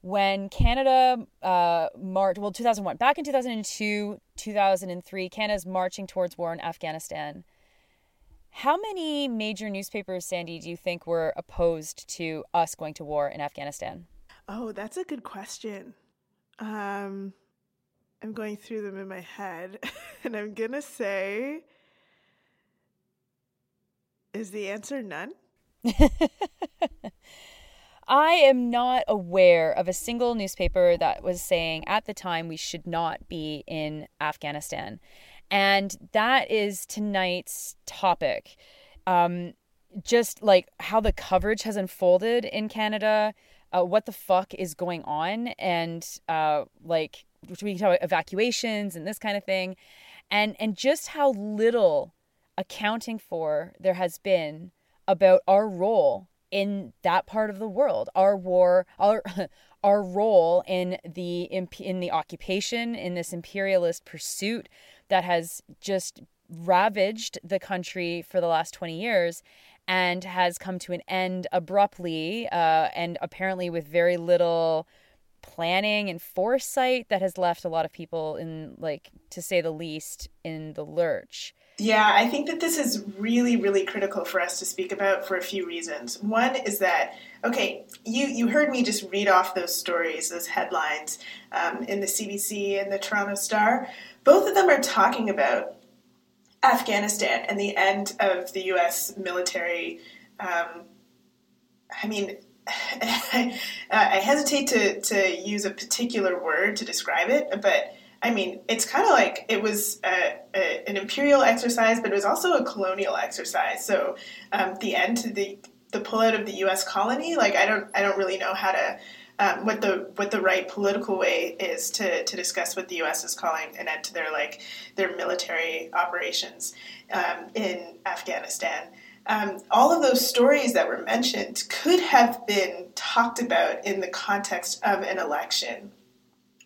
when 0.02 0.50
Canada 0.50 1.26
uh, 1.42 1.88
marched, 1.98 2.38
well, 2.38 2.52
2001, 2.52 2.98
back 2.98 3.16
in 3.16 3.24
2002, 3.24 4.20
2003, 4.36 5.28
Canada's 5.30 5.64
marching 5.64 6.06
towards 6.06 6.36
war 6.36 6.52
in 6.52 6.60
Afghanistan. 6.60 7.42
How 8.58 8.76
many 8.76 9.26
major 9.26 9.68
newspapers, 9.68 10.24
Sandy, 10.24 10.60
do 10.60 10.70
you 10.70 10.76
think 10.76 11.08
were 11.08 11.32
opposed 11.36 12.08
to 12.10 12.44
us 12.54 12.76
going 12.76 12.94
to 12.94 13.04
war 13.04 13.28
in 13.28 13.40
Afghanistan? 13.40 14.06
Oh, 14.48 14.70
that's 14.70 14.96
a 14.96 15.02
good 15.02 15.24
question. 15.24 15.92
Um, 16.60 17.32
I'm 18.22 18.32
going 18.32 18.56
through 18.56 18.82
them 18.82 18.96
in 18.96 19.08
my 19.08 19.22
head, 19.22 19.80
and 20.24 20.36
I'm 20.36 20.54
gonna 20.54 20.82
say, 20.82 21.62
is 24.32 24.52
the 24.52 24.68
answer 24.68 25.02
none? 25.02 25.32
I 28.06 28.32
am 28.32 28.70
not 28.70 29.02
aware 29.08 29.72
of 29.72 29.88
a 29.88 29.92
single 29.92 30.36
newspaper 30.36 30.96
that 30.96 31.24
was 31.24 31.42
saying 31.42 31.88
at 31.88 32.04
the 32.04 32.14
time 32.14 32.46
we 32.46 32.56
should 32.56 32.86
not 32.86 33.26
be 33.28 33.64
in 33.66 34.06
Afghanistan. 34.20 35.00
And 35.54 36.08
that 36.10 36.50
is 36.50 36.84
tonight's 36.84 37.76
topic. 37.86 38.56
Um, 39.06 39.52
just 40.02 40.42
like 40.42 40.68
how 40.80 41.00
the 41.00 41.12
coverage 41.12 41.62
has 41.62 41.76
unfolded 41.76 42.44
in 42.44 42.68
Canada, 42.68 43.32
uh, 43.72 43.84
what 43.84 44.04
the 44.04 44.12
fuck 44.12 44.52
is 44.52 44.74
going 44.74 45.04
on, 45.04 45.48
and 45.60 46.04
uh, 46.28 46.64
like 46.84 47.24
we 47.48 47.54
can 47.56 47.78
talk 47.78 47.86
about 47.86 48.02
evacuations 48.02 48.96
and 48.96 49.06
this 49.06 49.20
kind 49.20 49.36
of 49.36 49.44
thing, 49.44 49.76
and 50.28 50.56
and 50.58 50.76
just 50.76 51.08
how 51.08 51.30
little 51.30 52.14
accounting 52.58 53.20
for 53.20 53.74
there 53.78 53.94
has 53.94 54.18
been 54.18 54.72
about 55.06 55.40
our 55.46 55.68
role 55.68 56.26
in 56.50 56.92
that 57.02 57.26
part 57.26 57.50
of 57.50 57.58
the 57.58 57.68
world 57.68 58.08
our 58.14 58.36
war 58.36 58.86
our 58.98 59.22
our 59.82 60.02
role 60.02 60.62
in 60.68 60.96
the 61.04 61.42
in 61.42 62.00
the 62.00 62.12
occupation 62.12 62.94
in 62.94 63.14
this 63.14 63.32
imperialist 63.32 64.04
pursuit 64.04 64.68
that 65.08 65.24
has 65.24 65.62
just 65.80 66.22
ravaged 66.50 67.38
the 67.42 67.58
country 67.58 68.22
for 68.22 68.40
the 68.40 68.46
last 68.46 68.74
20 68.74 69.00
years 69.00 69.42
and 69.86 70.24
has 70.24 70.58
come 70.58 70.78
to 70.78 70.92
an 70.92 71.02
end 71.08 71.46
abruptly 71.52 72.48
uh, 72.50 72.88
and 72.94 73.18
apparently 73.20 73.70
with 73.70 73.86
very 73.86 74.16
little 74.16 74.86
planning 75.42 76.08
and 76.08 76.22
foresight 76.22 77.06
that 77.10 77.20
has 77.20 77.36
left 77.36 77.64
a 77.64 77.68
lot 77.68 77.84
of 77.84 77.92
people 77.92 78.36
in 78.36 78.74
like 78.78 79.10
to 79.28 79.42
say 79.42 79.60
the 79.60 79.70
least 79.70 80.28
in 80.42 80.72
the 80.72 80.84
lurch 80.84 81.54
yeah, 81.78 82.12
I 82.14 82.28
think 82.28 82.46
that 82.46 82.60
this 82.60 82.78
is 82.78 83.04
really, 83.18 83.56
really 83.56 83.84
critical 83.84 84.24
for 84.24 84.40
us 84.40 84.60
to 84.60 84.64
speak 84.64 84.92
about 84.92 85.26
for 85.26 85.36
a 85.36 85.42
few 85.42 85.66
reasons. 85.66 86.22
One 86.22 86.54
is 86.54 86.78
that, 86.78 87.14
okay, 87.42 87.84
you, 88.04 88.26
you 88.26 88.46
heard 88.46 88.70
me 88.70 88.84
just 88.84 89.10
read 89.10 89.26
off 89.26 89.56
those 89.56 89.74
stories, 89.74 90.30
those 90.30 90.46
headlines 90.46 91.18
um, 91.50 91.82
in 91.84 91.98
the 91.98 92.06
CBC 92.06 92.80
and 92.80 92.92
the 92.92 92.98
Toronto 92.98 93.34
Star. 93.34 93.88
Both 94.24 94.48
of 94.48 94.54
them 94.54 94.68
are 94.68 94.80
talking 94.80 95.30
about 95.30 95.76
Afghanistan 96.62 97.44
and 97.48 97.60
the 97.60 97.76
end 97.76 98.14
of 98.18 98.52
the 98.52 98.64
U.S. 98.66 99.16
military. 99.16 100.00
Um, 100.40 100.84
I 102.02 102.06
mean, 102.06 102.36
I, 102.66 104.20
hesitate 104.24 104.68
to, 104.68 105.00
to 105.02 105.38
use 105.38 105.66
a 105.66 105.70
particular 105.70 106.42
word 106.42 106.76
to 106.76 106.84
describe 106.84 107.28
it, 107.28 107.48
but 107.60 107.94
I 108.22 108.30
mean, 108.30 108.60
it's 108.68 108.86
kind 108.86 109.04
of 109.04 109.10
like 109.10 109.44
it 109.50 109.62
was 109.62 110.00
a, 110.02 110.38
a, 110.54 110.88
an 110.88 110.96
imperial 110.96 111.42
exercise, 111.42 112.00
but 112.00 112.10
it 112.10 112.14
was 112.14 112.24
also 112.24 112.54
a 112.54 112.64
colonial 112.64 113.16
exercise. 113.16 113.84
So 113.84 114.16
um, 114.50 114.76
the 114.80 114.96
end 114.96 115.18
to 115.18 115.32
the 115.32 115.58
the 115.92 116.00
pullout 116.00 116.38
of 116.38 116.46
the 116.46 116.54
U.S. 116.56 116.82
colony, 116.88 117.36
like 117.36 117.54
I 117.54 117.66
don't 117.66 117.86
I 117.94 118.00
don't 118.00 118.16
really 118.16 118.38
know 118.38 118.54
how 118.54 118.72
to 118.72 118.98
um, 119.38 119.66
what 119.66 119.80
the 119.80 120.10
what 120.16 120.30
the 120.30 120.40
right 120.40 120.68
political 120.68 121.18
way 121.18 121.56
is 121.58 121.90
to, 121.90 122.24
to 122.24 122.36
discuss 122.36 122.76
what 122.76 122.88
the 122.88 122.96
U.S. 122.96 123.24
is 123.24 123.34
calling 123.34 123.76
an 123.78 123.88
end 123.88 124.04
to 124.04 124.14
their 124.14 124.30
like 124.30 124.60
their 124.96 125.16
military 125.16 125.92
operations 125.92 126.74
um, 127.12 127.50
in 127.54 127.96
Afghanistan. 128.06 128.88
Um, 129.26 129.62
all 129.70 129.90
of 129.90 130.02
those 130.02 130.26
stories 130.28 130.74
that 130.74 130.86
were 130.86 131.02
mentioned 131.02 131.64
could 131.68 132.00
have 132.00 132.46
been 132.46 132.88
talked 132.94 133.40
about 133.40 133.86
in 133.86 134.00
the 134.00 134.08
context 134.08 134.80
of 134.84 135.02
an 135.02 135.18
election 135.18 135.92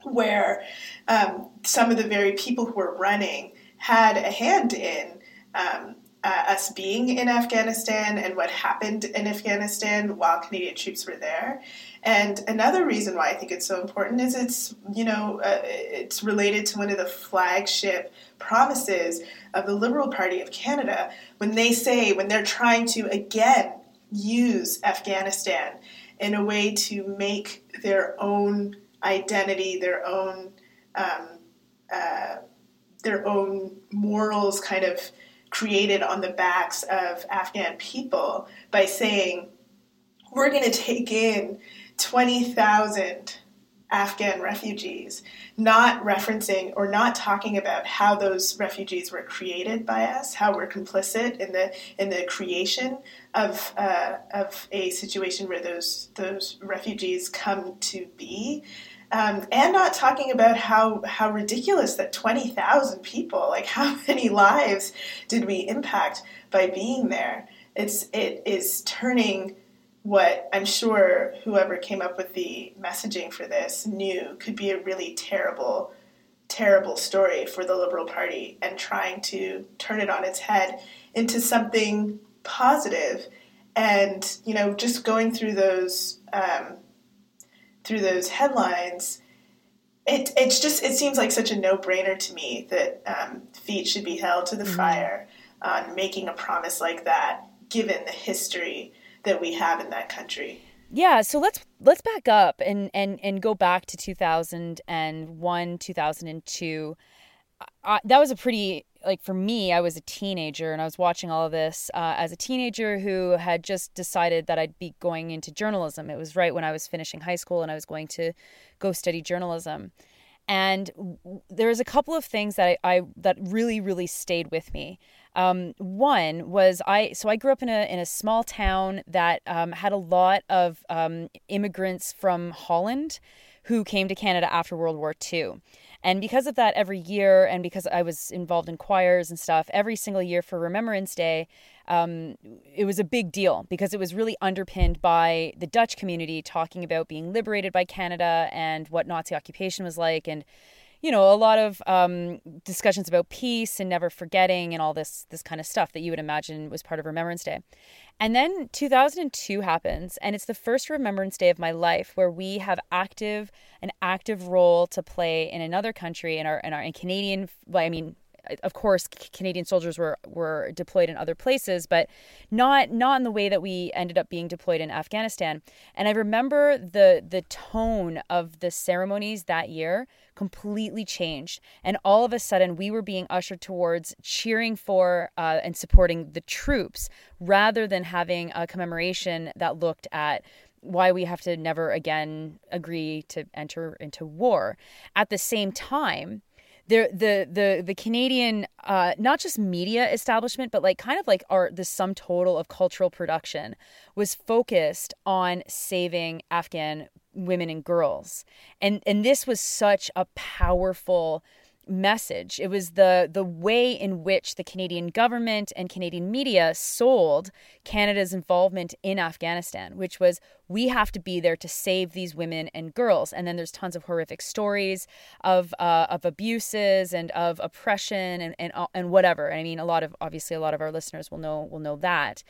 where 0.03 0.65
um, 1.07 1.49
some 1.63 1.91
of 1.91 1.97
the 1.97 2.07
very 2.07 2.33
people 2.33 2.67
who 2.67 2.73
were 2.73 2.97
running 2.97 3.53
had 3.77 4.17
a 4.17 4.31
hand 4.31 4.73
in 4.73 5.19
um, 5.55 5.95
uh, 6.25 6.45
us 6.49 6.73
being 6.73 7.17
in 7.17 7.29
Afghanistan 7.29 8.19
and 8.19 8.37
what 8.37 8.51
happened 8.51 9.05
in 9.05 9.27
Afghanistan 9.27 10.17
while 10.17 10.41
Canadian 10.41 10.75
troops 10.75 11.07
were 11.07 11.17
there. 11.17 11.63
And 12.03 12.41
another 12.47 12.87
reason 12.87 13.15
why 13.15 13.31
I 13.31 13.35
think 13.35 13.51
it's 13.51 13.67
so 13.67 13.81
important 13.81 14.21
is 14.21 14.35
it's 14.35 14.75
you 14.95 15.05
know 15.05 15.41
uh, 15.43 15.61
it's 15.65 16.23
related 16.23 16.67
to 16.67 16.79
one 16.79 16.91
of 16.91 16.99
the 16.99 17.07
flagship 17.07 18.13
promises 18.39 19.21
of 19.55 19.67
the 19.67 19.75
Liberal 19.75 20.09
Party 20.09 20.41
of 20.41 20.51
Canada 20.51 21.11
when 21.39 21.55
they 21.55 21.73
say 21.73 22.13
when 22.13 22.29
they're 22.29 22.45
trying 22.45 22.87
to 22.87 23.11
again 23.11 23.73
use 24.13 24.83
Afghanistan 24.85 25.77
in 26.21 26.35
a 26.35 26.45
way 26.45 26.75
to 26.75 27.07
make 27.19 27.81
their 27.83 28.21
own 28.23 28.77
identity, 29.03 29.79
their 29.79 30.07
own 30.07 30.53
um, 30.95 31.39
uh, 31.93 32.37
their 33.03 33.27
own 33.27 33.77
morals, 33.93 34.61
kind 34.61 34.85
of 34.85 35.01
created 35.51 36.03
on 36.03 36.21
the 36.21 36.31
backs 36.31 36.83
of 36.85 37.25
Afghan 37.31 37.77
people 37.77 38.49
by 38.71 38.85
saying 38.85 39.49
we're 40.33 40.51
going 40.51 40.65
to 40.65 40.71
take 40.71 41.11
in 41.11 41.59
twenty 41.99 42.45
thousand 42.45 43.39
Afghan 43.91 44.43
refugees, 44.43 45.23
not 45.57 46.05
referencing 46.05 46.75
or 46.77 46.89
not 46.89 47.15
talking 47.15 47.57
about 47.57 47.87
how 47.87 48.15
those 48.15 48.59
refugees 48.59 49.11
were 49.11 49.23
created 49.23 49.87
by 49.87 50.05
us, 50.05 50.35
how 50.35 50.55
we're 50.55 50.67
complicit 50.67 51.39
in 51.39 51.53
the 51.53 51.73
in 51.99 52.11
the 52.11 52.25
creation 52.29 52.99
of 53.35 53.73
uh, 53.79 54.17
of 54.33 54.69
a 54.73 54.91
situation 54.91 55.49
where 55.49 55.63
those 55.63 56.11
those 56.17 56.59
refugees 56.63 57.31
come 57.31 57.77
to 57.81 58.07
be, 58.19 58.63
um, 59.11 59.47
and 59.51 59.73
not 59.73 59.95
talking 59.95 60.33
about 60.33 60.59
how 60.59 61.01
how 61.07 61.31
ridiculous 61.31 61.95
that 61.95 62.13
twenty 62.13 62.49
thousand 62.49 63.01
people, 63.01 63.49
like 63.49 63.65
how 63.65 63.99
many 64.09 64.29
lives 64.29 64.93
did 65.29 65.47
we 65.47 65.67
impact 65.67 66.23
by 66.51 66.67
being 66.67 67.09
there? 67.09 67.49
It's 67.75 68.09
it 68.13 68.43
is 68.45 68.83
turning 68.83 69.57
what 70.03 70.49
I'm 70.53 70.65
sure 70.65 71.35
whoever 71.45 71.77
came 71.77 72.01
up 72.01 72.17
with 72.17 72.35
the 72.35 72.73
messaging 72.81 73.33
for 73.33 73.47
this 73.47 73.87
knew 73.87 74.37
could 74.39 74.57
be 74.57 74.71
a 74.71 74.83
really 74.83 75.15
terrible, 75.15 75.93
terrible 76.49 76.97
story 76.97 77.47
for 77.47 77.65
the 77.65 77.77
Liberal 77.77 78.07
Party 78.07 78.59
and 78.63 78.79
trying 78.79 79.21
to 79.23 79.67
turn 79.79 80.01
it 80.01 80.09
on 80.09 80.25
its 80.25 80.39
head 80.39 80.81
into 81.15 81.41
something 81.41 82.21
positive 82.45 83.27
and 83.77 84.39
you 84.45 84.55
know 84.55 84.75
just 84.75 85.05
going 85.05 85.33
through 85.33 85.53
those 85.53 86.19
um, 86.33 86.77
through 87.85 88.01
those 88.01 88.29
headlines 88.29 89.21
it, 90.07 90.31
it's 90.37 90.59
just 90.59 90.83
it 90.83 90.97
seems 90.97 91.19
like 91.19 91.31
such 91.31 91.51
a 91.51 91.57
no-brainer 91.57 92.19
to 92.19 92.35
me 92.35 92.67
that 92.71 93.03
um, 93.07 93.43
feet 93.53 93.87
should 93.87 94.05
be 94.05 94.17
held 94.17 94.47
to 94.47 94.57
the 94.57 94.65
mm-hmm. 94.65 94.77
fire 94.77 95.29
on 95.63 95.95
making 95.95 96.29
a 96.29 96.33
promise 96.33 96.81
like 96.81 97.05
that 97.05 97.45
given 97.69 98.05
the 98.05 98.13
history 98.13 98.93
that 99.25 99.41
we 99.41 99.55
have 99.55 99.81
in 99.81 99.91
that 99.91 100.09
country. 100.09 100.61
Yeah, 100.91 101.21
so 101.21 101.39
let's 101.39 101.65
let's 101.81 102.01
back 102.01 102.29
up 102.29 102.63
and 102.65 102.91
and 102.95 103.21
and 103.23 103.43
go 103.43 103.55
back 103.55 103.87
to 103.87 103.97
2001, 103.97 105.79
2002. 105.79 106.97
I, 107.85 108.01
that 108.05 108.19
was 108.19 108.31
a 108.31 108.37
pretty 108.37 108.87
like 109.05 109.23
for 109.23 109.35
me, 109.35 109.73
I 109.73 109.81
was 109.81 109.97
a 109.97 110.01
teenager 110.03 110.73
and 110.73 110.81
I 110.81 110.85
was 110.85 110.99
watching 110.99 111.31
all 111.31 111.45
of 111.45 111.53
this 111.53 111.91
uh, 111.95 112.15
as 112.17 112.33
a 112.33 112.37
teenager 112.37 112.99
who 112.99 113.33
had 113.33 113.63
just 113.63 113.95
decided 113.95 114.47
that 114.47 114.59
I'd 114.59 114.79
be 114.79 114.95
going 115.01 115.31
into 115.31 115.53
journalism. 115.53 116.11
It 116.11 116.17
was 116.17 116.35
right 116.35 116.55
when 116.55 116.65
I 116.65 116.73
was 116.73 116.87
finishing 116.87 117.21
high 117.21 117.37
school 117.37 117.63
and 117.63 117.71
I 117.71 117.75
was 117.75 117.85
going 117.85 118.09
to 118.09 118.33
go 118.79 118.93
study 118.93 119.23
journalism. 119.23 119.93
And 120.49 120.91
there 121.51 121.69
was 121.69 121.81
a 121.81 121.85
couple 121.85 122.15
of 122.15 122.25
things 122.25 122.57
that 122.57 122.79
I, 122.83 122.97
I 122.97 123.03
that 123.17 123.37
really 123.39 123.81
really 123.81 124.07
stayed 124.07 124.51
with 124.51 124.73
me. 124.73 124.99
Um, 125.37 125.75
one 125.79 126.51
was 126.51 126.83
I 126.87 127.13
so 127.13 127.29
I 127.29 127.37
grew 127.37 127.53
up 127.53 127.63
in 127.63 127.69
a 127.69 127.91
in 127.93 127.99
a 127.99 128.07
small 128.07 128.43
town 128.43 129.03
that 129.07 129.43
um, 129.47 129.73
had 129.73 129.93
a 129.93 129.97
lot 129.97 130.43
of 130.49 130.85
um, 130.89 131.29
immigrants 131.49 132.13
from 132.13 132.51
Holland 132.51 133.21
who 133.69 133.85
came 133.85 134.09
to 134.09 134.15
Canada 134.15 134.51
after 134.51 134.75
World 134.75 134.97
War 134.97 135.15
II. 135.31 135.61
And 136.03 136.23
because 136.23 136.47
of 136.47 136.55
that, 136.55 136.73
every 136.73 136.99
year, 136.99 137.45
and 137.45 137.63
because 137.63 137.87
I 137.87 138.01
was 138.01 138.31
involved 138.31 138.67
in 138.67 138.79
choirs 138.79 139.29
and 139.29 139.39
stuff, 139.39 139.69
every 139.75 139.95
single 139.95 140.23
year 140.23 140.41
for 140.41 140.59
Remembrance 140.59 141.15
Day, 141.15 141.49
um, 141.87 142.37
it 142.75 142.87
was 142.87 142.99
a 142.99 143.05
big 143.05 143.31
deal 143.31 143.67
because 143.69 143.93
it 143.93 144.01
was 144.01 144.15
really 144.15 144.37
underpinned 144.41 145.03
by 145.03 145.53
the 145.59 145.67
Dutch 145.67 145.99
community 145.99 146.41
talking 146.41 146.83
about 146.83 147.09
being 147.09 147.33
liberated 147.33 147.73
by 147.73 147.85
Canada 147.85 148.49
and 148.53 148.89
what 148.89 149.07
Nazi 149.07 149.35
occupation 149.35 149.85
was 149.85 149.99
like, 149.99 150.27
and 150.27 150.47
you 151.01 151.13
know, 151.13 151.33
a 151.33 151.37
lot 151.37 151.59
of 151.59 151.81
um, 151.87 152.41
discussions 152.65 153.09
about 153.09 153.29
peace 153.29 153.79
and 153.79 153.89
never 153.89 154.11
forgetting 154.11 154.75
and 154.75 154.83
all 154.83 154.93
this 154.93 155.27
this 155.31 155.43
kind 155.43 155.61
of 155.61 155.67
stuff 155.67 155.93
that 155.93 156.01
you 156.01 156.11
would 156.11 156.19
imagine 156.19 156.71
was 156.71 156.83
part 156.83 156.99
of 156.99 157.07
Remembrance 157.07 157.45
Day. 157.45 157.61
And 158.21 158.35
then 158.35 158.69
2002 158.73 159.61
happens, 159.61 160.19
and 160.21 160.35
it's 160.35 160.47
the 160.47 160.55
first 160.55 160.91
Remembrance 160.91 161.37
Day 161.37 161.51
of 161.51 161.59
my 161.59 161.71
life 161.71 162.13
where 162.17 162.31
we 162.31 162.59
have 162.59 162.81
active 162.91 163.53
an 163.81 163.93
active 164.03 164.49
role 164.49 164.87
to 164.89 165.03
play 165.03 165.51
in 165.51 165.61
another 165.61 165.93
country 165.93 166.39
in 166.39 166.47
our 166.47 166.59
in 166.61 166.73
our 166.73 166.83
in 166.83 166.93
Canadian. 166.93 167.49
I 167.73 167.89
mean, 167.89 168.17
of 168.63 168.73
course, 168.73 169.07
Canadian 169.33 169.65
soldiers 169.65 169.99
were 169.99 170.19
were 170.27 170.73
deployed 170.73 171.09
in 171.09 171.17
other 171.17 171.35
places, 171.35 171.87
but 171.87 172.09
not 172.51 172.91
not 172.91 173.21
in 173.21 173.25
the 173.25 173.31
way 173.31 173.49
that 173.49 173.63
we 173.63 173.91
ended 173.95 174.19
up 174.19 174.29
being 174.29 174.49
deployed 174.49 174.81
in 174.81 174.91
Afghanistan. 174.91 175.63
And 175.95 176.09
I 176.09 176.13
remember 176.13 176.79
the 176.79 177.25
the 177.27 177.43
tone 177.43 178.21
of 178.31 178.61
the 178.61 178.71
ceremonies 178.71 179.45
that 179.45 179.69
year 179.69 180.07
completely 180.35 181.05
changed. 181.05 181.61
And 181.83 181.99
all 182.05 182.25
of 182.25 182.33
a 182.33 182.39
sudden, 182.39 182.77
we 182.77 182.91
were 182.91 183.03
being 183.03 183.27
ushered 183.29 183.61
towards 183.61 184.15
cheering 184.23 184.77
for 184.77 185.31
uh, 185.37 185.61
and 185.63 185.77
supporting 185.77 186.33
the 186.33 186.41
troops 186.43 187.09
rather 187.41 187.87
than 187.87 188.05
having 188.05 188.53
a 188.55 188.67
commemoration 188.67 189.51
that 189.57 189.79
looked 189.79 190.07
at 190.13 190.45
why 190.81 191.13
we 191.13 191.25
have 191.25 191.41
to 191.41 191.57
never 191.57 191.91
again 191.91 192.59
agree 192.71 193.25
to 193.29 193.45
enter 193.55 193.97
into 194.01 194.25
war. 194.25 194.77
At 195.17 195.31
the 195.31 195.39
same 195.39 195.73
time, 195.73 196.43
the 196.89 197.09
the 197.13 197.49
the 197.51 197.83
the 197.85 197.95
Canadian 197.95 198.67
uh, 198.85 199.13
not 199.19 199.39
just 199.41 199.59
media 199.59 200.11
establishment, 200.11 200.73
but 200.73 200.83
like 200.83 200.99
kind 200.99 201.21
of 201.21 201.27
like 201.27 201.45
our 201.51 201.71
the 201.71 201.85
sum 201.85 202.15
total 202.15 202.59
of 202.59 202.69
cultural 202.69 203.11
production 203.11 203.77
was 204.15 204.35
focused 204.35 205.15
on 205.27 205.63
saving 205.69 206.43
Afghan 206.51 207.09
women 207.35 207.71
and 207.71 207.85
girls, 207.85 208.45
and 208.81 209.03
and 209.07 209.25
this 209.25 209.47
was 209.47 209.61
such 209.61 210.11
a 210.17 210.25
powerful 210.35 211.45
message. 211.89 212.61
It 212.61 212.69
was 212.69 212.91
the 212.91 213.29
the 213.33 213.45
way 213.45 213.93
in 213.93 214.23
which 214.25 214.55
the 214.55 214.65
Canadian 214.65 215.09
government 215.09 215.73
and 215.77 215.89
Canadian 215.89 216.31
media 216.31 216.75
sold 216.75 217.51
Canada's 217.85 218.33
involvement 218.33 218.95
in 219.03 219.19
Afghanistan, 219.19 219.97
which 219.97 220.21
was 220.21 220.41
we 220.69 220.89
have 220.89 221.11
to 221.13 221.21
be 221.21 221.41
there 221.41 221.57
to 221.57 221.69
save 221.69 222.13
these 222.13 222.35
women 222.35 222.69
and 222.75 222.95
girls. 222.95 223.33
And 223.33 223.47
then 223.47 223.57
there's 223.57 223.73
tons 223.73 223.97
of 223.97 224.05
horrific 224.05 224.43
stories 224.43 225.07
of 225.43 225.75
uh, 225.79 226.07
of 226.11 226.25
abuses 226.25 227.13
and 227.13 227.31
of 227.33 227.61
oppression 227.63 228.41
and 228.41 228.55
and 228.59 228.73
and 228.95 229.11
whatever. 229.11 229.53
I 229.53 229.63
mean, 229.63 229.79
a 229.79 229.85
lot 229.85 230.03
of 230.03 230.15
obviously 230.21 230.57
a 230.57 230.61
lot 230.61 230.75
of 230.75 230.81
our 230.81 230.93
listeners 230.93 231.31
will 231.31 231.39
know 231.39 231.69
will 231.71 231.81
know 231.81 231.97
that. 231.97 232.43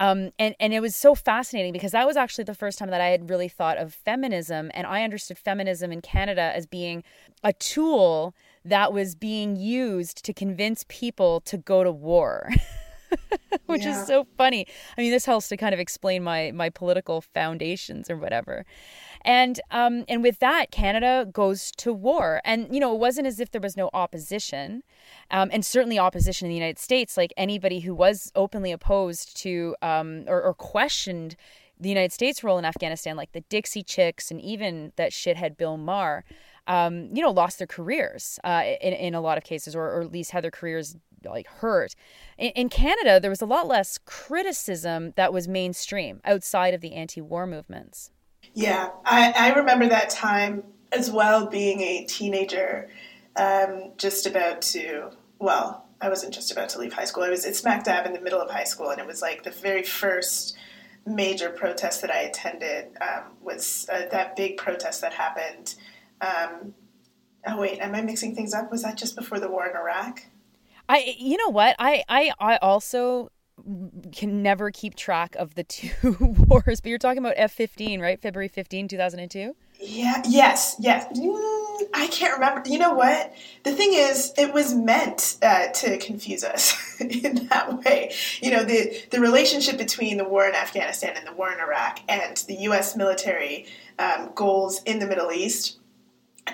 Um, 0.00 0.30
and 0.38 0.54
and 0.60 0.72
it 0.72 0.80
was 0.80 0.94
so 0.94 1.14
fascinating 1.14 1.72
because 1.72 1.92
that 1.92 2.06
was 2.06 2.16
actually 2.16 2.44
the 2.44 2.54
first 2.54 2.78
time 2.78 2.90
that 2.90 3.00
I 3.00 3.08
had 3.08 3.28
really 3.28 3.48
thought 3.48 3.78
of 3.78 3.92
feminism, 3.92 4.70
and 4.74 4.86
I 4.86 5.02
understood 5.02 5.38
feminism 5.38 5.90
in 5.90 6.00
Canada 6.00 6.52
as 6.54 6.66
being 6.66 7.02
a 7.42 7.52
tool 7.52 8.34
that 8.68 8.92
was 8.92 9.14
being 9.14 9.56
used 9.56 10.24
to 10.24 10.32
convince 10.32 10.84
people 10.88 11.40
to 11.42 11.56
go 11.56 11.84
to 11.84 11.92
war. 11.92 12.50
Which 13.66 13.84
yeah. 13.84 14.00
is 14.00 14.06
so 14.06 14.26
funny. 14.36 14.66
I 14.96 15.00
mean, 15.00 15.10
this 15.10 15.24
helps 15.24 15.48
to 15.48 15.56
kind 15.56 15.72
of 15.72 15.80
explain 15.80 16.22
my 16.22 16.52
my 16.52 16.68
political 16.70 17.20
foundations 17.20 18.10
or 18.10 18.16
whatever. 18.16 18.64
And 19.22 19.60
um, 19.70 20.04
and 20.08 20.22
with 20.22 20.38
that, 20.40 20.70
Canada 20.70 21.26
goes 21.30 21.70
to 21.78 21.92
war. 21.92 22.40
And 22.44 22.72
you 22.72 22.80
know, 22.80 22.94
it 22.94 22.98
wasn't 22.98 23.26
as 23.26 23.40
if 23.40 23.50
there 23.50 23.60
was 23.60 23.76
no 23.76 23.90
opposition, 23.92 24.82
um, 25.30 25.50
and 25.52 25.64
certainly 25.64 25.98
opposition 25.98 26.46
in 26.46 26.50
the 26.50 26.56
United 26.56 26.78
States. 26.78 27.16
Like 27.16 27.32
anybody 27.36 27.80
who 27.80 27.94
was 27.94 28.30
openly 28.34 28.72
opposed 28.72 29.36
to 29.38 29.74
um, 29.82 30.24
or, 30.26 30.42
or 30.42 30.54
questioned 30.54 31.36
the 31.80 31.88
United 31.88 32.12
States' 32.12 32.42
role 32.42 32.58
in 32.58 32.64
Afghanistan, 32.64 33.16
like 33.16 33.32
the 33.32 33.42
Dixie 33.42 33.82
Chicks 33.82 34.30
and 34.30 34.40
even 34.40 34.92
that 34.96 35.12
shithead 35.12 35.56
Bill 35.56 35.76
Maher, 35.76 36.24
um, 36.68 37.08
you 37.12 37.22
know, 37.22 37.30
lost 37.30 37.58
their 37.58 37.66
careers 37.66 38.38
uh, 38.44 38.62
in, 38.80 38.92
in 38.92 39.14
a 39.14 39.20
lot 39.20 39.38
of 39.38 39.44
cases, 39.44 39.74
or, 39.74 39.90
or 39.90 40.02
at 40.02 40.12
least 40.12 40.30
had 40.30 40.44
their 40.44 40.50
careers 40.50 40.96
like 41.24 41.48
hurt. 41.48 41.94
In, 42.36 42.50
in, 42.50 42.68
Canada, 42.68 43.18
there 43.18 43.30
was 43.30 43.42
a 43.42 43.46
lot 43.46 43.66
less 43.66 43.98
criticism 43.98 45.12
that 45.16 45.32
was 45.32 45.48
mainstream 45.48 46.20
outside 46.24 46.74
of 46.74 46.80
the 46.80 46.94
anti-war 46.94 47.46
movements. 47.46 48.12
Yeah, 48.54 48.90
I, 49.04 49.32
I 49.36 49.54
remember 49.54 49.88
that 49.88 50.10
time 50.10 50.62
as 50.92 51.10
well, 51.10 51.46
being 51.46 51.80
a 51.80 52.04
teenager, 52.04 52.88
um, 53.36 53.92
just 53.96 54.26
about 54.26 54.62
to 54.62 55.10
well, 55.38 55.86
I 56.00 56.08
wasn't 56.08 56.34
just 56.34 56.50
about 56.52 56.68
to 56.70 56.78
leave 56.78 56.92
high 56.92 57.04
school. 57.04 57.24
I 57.24 57.30
was 57.30 57.44
at 57.44 57.56
smack 57.56 57.84
dab 57.84 58.06
in 58.06 58.12
the 58.12 58.20
middle 58.20 58.40
of 58.40 58.50
high 58.50 58.64
school, 58.64 58.90
and 58.90 59.00
it 59.00 59.06
was 59.06 59.22
like 59.22 59.42
the 59.42 59.50
very 59.50 59.82
first 59.82 60.56
major 61.06 61.50
protest 61.50 62.02
that 62.02 62.10
I 62.10 62.20
attended 62.20 62.96
um, 63.00 63.24
was 63.40 63.88
uh, 63.92 64.06
that 64.10 64.36
big 64.36 64.56
protest 64.56 65.00
that 65.00 65.12
happened. 65.12 65.74
Um, 66.20 66.74
oh 67.46 67.58
wait, 67.58 67.80
am 67.80 67.94
I 67.94 68.02
mixing 68.02 68.34
things 68.34 68.54
up? 68.54 68.70
Was 68.70 68.82
that 68.82 68.96
just 68.96 69.16
before 69.16 69.40
the 69.40 69.48
war 69.48 69.66
in 69.66 69.76
Iraq? 69.76 70.22
I, 70.88 71.14
you 71.18 71.36
know 71.36 71.50
what, 71.50 71.76
I, 71.78 72.02
I, 72.08 72.32
I 72.40 72.56
also 72.58 73.30
can 74.12 74.42
never 74.42 74.70
keep 74.70 74.94
track 74.94 75.34
of 75.36 75.54
the 75.54 75.64
two 75.64 76.16
wars. 76.48 76.80
But 76.80 76.88
you're 76.88 76.98
talking 76.98 77.18
about 77.18 77.34
F-15, 77.36 78.00
right? 78.00 78.20
February 78.20 78.48
15, 78.48 78.88
2002. 78.88 79.54
Yeah. 79.80 80.22
Yes. 80.26 80.76
Yes. 80.80 81.06
Mm, 81.16 81.82
I 81.94 82.08
can't 82.08 82.34
remember. 82.34 82.68
You 82.68 82.78
know 82.78 82.94
what? 82.94 83.32
The 83.62 83.72
thing 83.72 83.90
is, 83.92 84.32
it 84.36 84.52
was 84.52 84.74
meant 84.74 85.36
uh, 85.40 85.68
to 85.68 85.98
confuse 85.98 86.42
us 86.42 86.74
in 87.00 87.46
that 87.46 87.84
way. 87.84 88.12
You 88.40 88.50
know, 88.50 88.64
the 88.64 89.04
the 89.12 89.20
relationship 89.20 89.78
between 89.78 90.16
the 90.16 90.24
war 90.24 90.48
in 90.48 90.56
Afghanistan 90.56 91.14
and 91.16 91.24
the 91.24 91.32
war 91.32 91.52
in 91.52 91.60
Iraq, 91.60 92.00
and 92.08 92.36
the 92.48 92.54
U.S. 92.62 92.96
military 92.96 93.66
um, 94.00 94.32
goals 94.34 94.82
in 94.82 94.98
the 94.98 95.06
Middle 95.06 95.30
East 95.30 95.78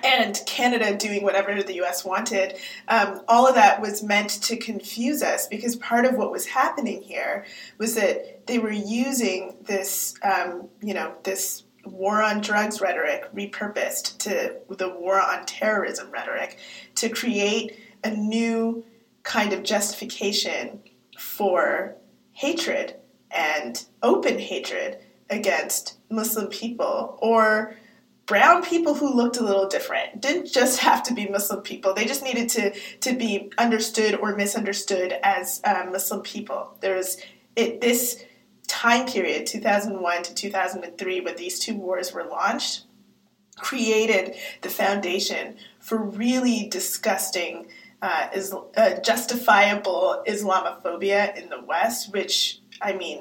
and 0.03 0.41
Canada 0.47 0.97
doing 0.97 1.23
whatever 1.23 1.63
the 1.63 1.83
US 1.83 2.05
wanted, 2.05 2.57
um, 2.89 3.23
all 3.29 3.47
of 3.47 3.55
that 3.55 3.81
was 3.81 4.03
meant 4.03 4.31
to 4.43 4.57
confuse 4.57 5.23
us 5.23 5.47
because 5.47 5.77
part 5.77 6.05
of 6.05 6.17
what 6.17 6.31
was 6.31 6.47
happening 6.47 7.03
here 7.03 7.45
was 7.79 7.95
that 7.95 8.47
they 8.47 8.59
were 8.59 8.73
using 8.73 9.57
this, 9.62 10.14
um, 10.23 10.68
you 10.83 10.95
know, 10.95 11.14
this 11.23 11.64
war 11.85 12.23
on 12.23 12.40
drugs 12.40 12.81
rhetoric 12.81 13.25
repurposed 13.35 14.18
to 14.18 14.57
the 14.75 14.88
war 14.88 15.21
on 15.21 15.45
terrorism 15.45 16.11
rhetoric 16.11 16.59
to 16.95 17.09
create 17.09 17.79
a 18.03 18.11
new 18.11 18.85
kind 19.23 19.53
of 19.53 19.62
justification 19.62 20.81
for 21.18 21.97
hatred 22.33 22.97
and 23.31 23.87
open 24.03 24.38
hatred 24.38 24.99
against 25.31 25.99
Muslim 26.11 26.47
people 26.49 27.18
or 27.21 27.75
brown 28.27 28.63
people 28.63 28.95
who 28.95 29.15
looked 29.15 29.37
a 29.37 29.45
little 29.45 29.69
different 29.69 30.21
didn't 30.21 30.47
just 30.47 30.81
have 30.81 31.03
to 31.03 31.15
be 31.15 31.29
muslim 31.29 31.61
people. 31.61 31.95
They 31.95 32.07
just 32.07 32.23
needed 32.23 32.49
to 32.51 32.73
to 33.01 33.17
be 33.17 33.53
understood 33.59 34.15
or 34.15 34.35
misunderstood 34.35 35.15
as 35.23 35.61
uh, 35.65 35.87
muslim 35.91 36.23
people. 36.23 36.77
There's 36.81 37.19
it 37.57 37.81
this 37.81 38.25
time 38.67 39.07
period 39.07 39.47
2001 39.47 40.23
to 40.23 40.35
2003 40.35 41.21
when 41.21 41.37
these 41.37 41.59
two 41.59 41.75
wars 41.75 42.13
were 42.13 42.25
launched 42.25 42.85
created 43.57 44.35
the 44.63 44.69
foundation 44.69 45.57
for 45.79 45.99
really 45.99 46.69
disgusting 46.71 47.67
uh, 48.03 48.29
is 48.35 48.55
uh, 48.77 49.01
justifiable 49.01 50.23
islamophobia 50.27 51.37
in 51.37 51.49
the 51.51 51.61
west 51.63 52.13
which 52.13 52.61
i 52.81 52.93
mean 52.93 53.21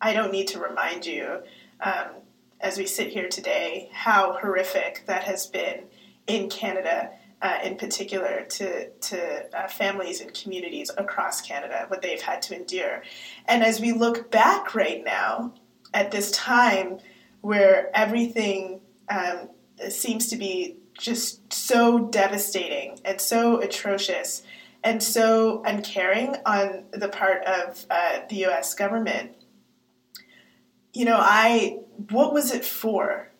i 0.00 0.12
don't 0.12 0.32
need 0.32 0.46
to 0.46 0.58
remind 0.58 1.04
you 1.04 1.40
um, 1.80 2.06
as 2.64 2.78
we 2.78 2.86
sit 2.86 3.08
here 3.08 3.28
today, 3.28 3.90
how 3.92 4.38
horrific 4.40 5.04
that 5.06 5.22
has 5.22 5.46
been 5.46 5.84
in 6.26 6.48
Canada, 6.48 7.10
uh, 7.42 7.58
in 7.62 7.76
particular, 7.76 8.46
to, 8.48 8.88
to 8.88 9.56
uh, 9.56 9.68
families 9.68 10.22
and 10.22 10.32
communities 10.32 10.90
across 10.96 11.42
Canada, 11.42 11.84
what 11.88 12.00
they've 12.00 12.22
had 12.22 12.40
to 12.40 12.56
endure. 12.56 13.02
And 13.46 13.62
as 13.62 13.82
we 13.82 13.92
look 13.92 14.30
back 14.30 14.74
right 14.74 15.04
now 15.04 15.52
at 15.92 16.10
this 16.10 16.30
time 16.30 17.00
where 17.42 17.94
everything 17.94 18.80
um, 19.10 19.50
seems 19.90 20.28
to 20.28 20.36
be 20.36 20.78
just 20.98 21.52
so 21.52 22.06
devastating 22.06 22.98
and 23.04 23.20
so 23.20 23.60
atrocious 23.60 24.42
and 24.82 25.02
so 25.02 25.62
uncaring 25.66 26.36
on 26.46 26.84
the 26.92 27.08
part 27.08 27.44
of 27.44 27.84
uh, 27.90 28.20
the 28.30 28.46
US 28.46 28.74
government, 28.74 29.36
you 30.94 31.04
know, 31.04 31.18
I 31.20 31.80
what 32.10 32.32
was 32.32 32.52
it 32.52 32.64
for? 32.64 33.30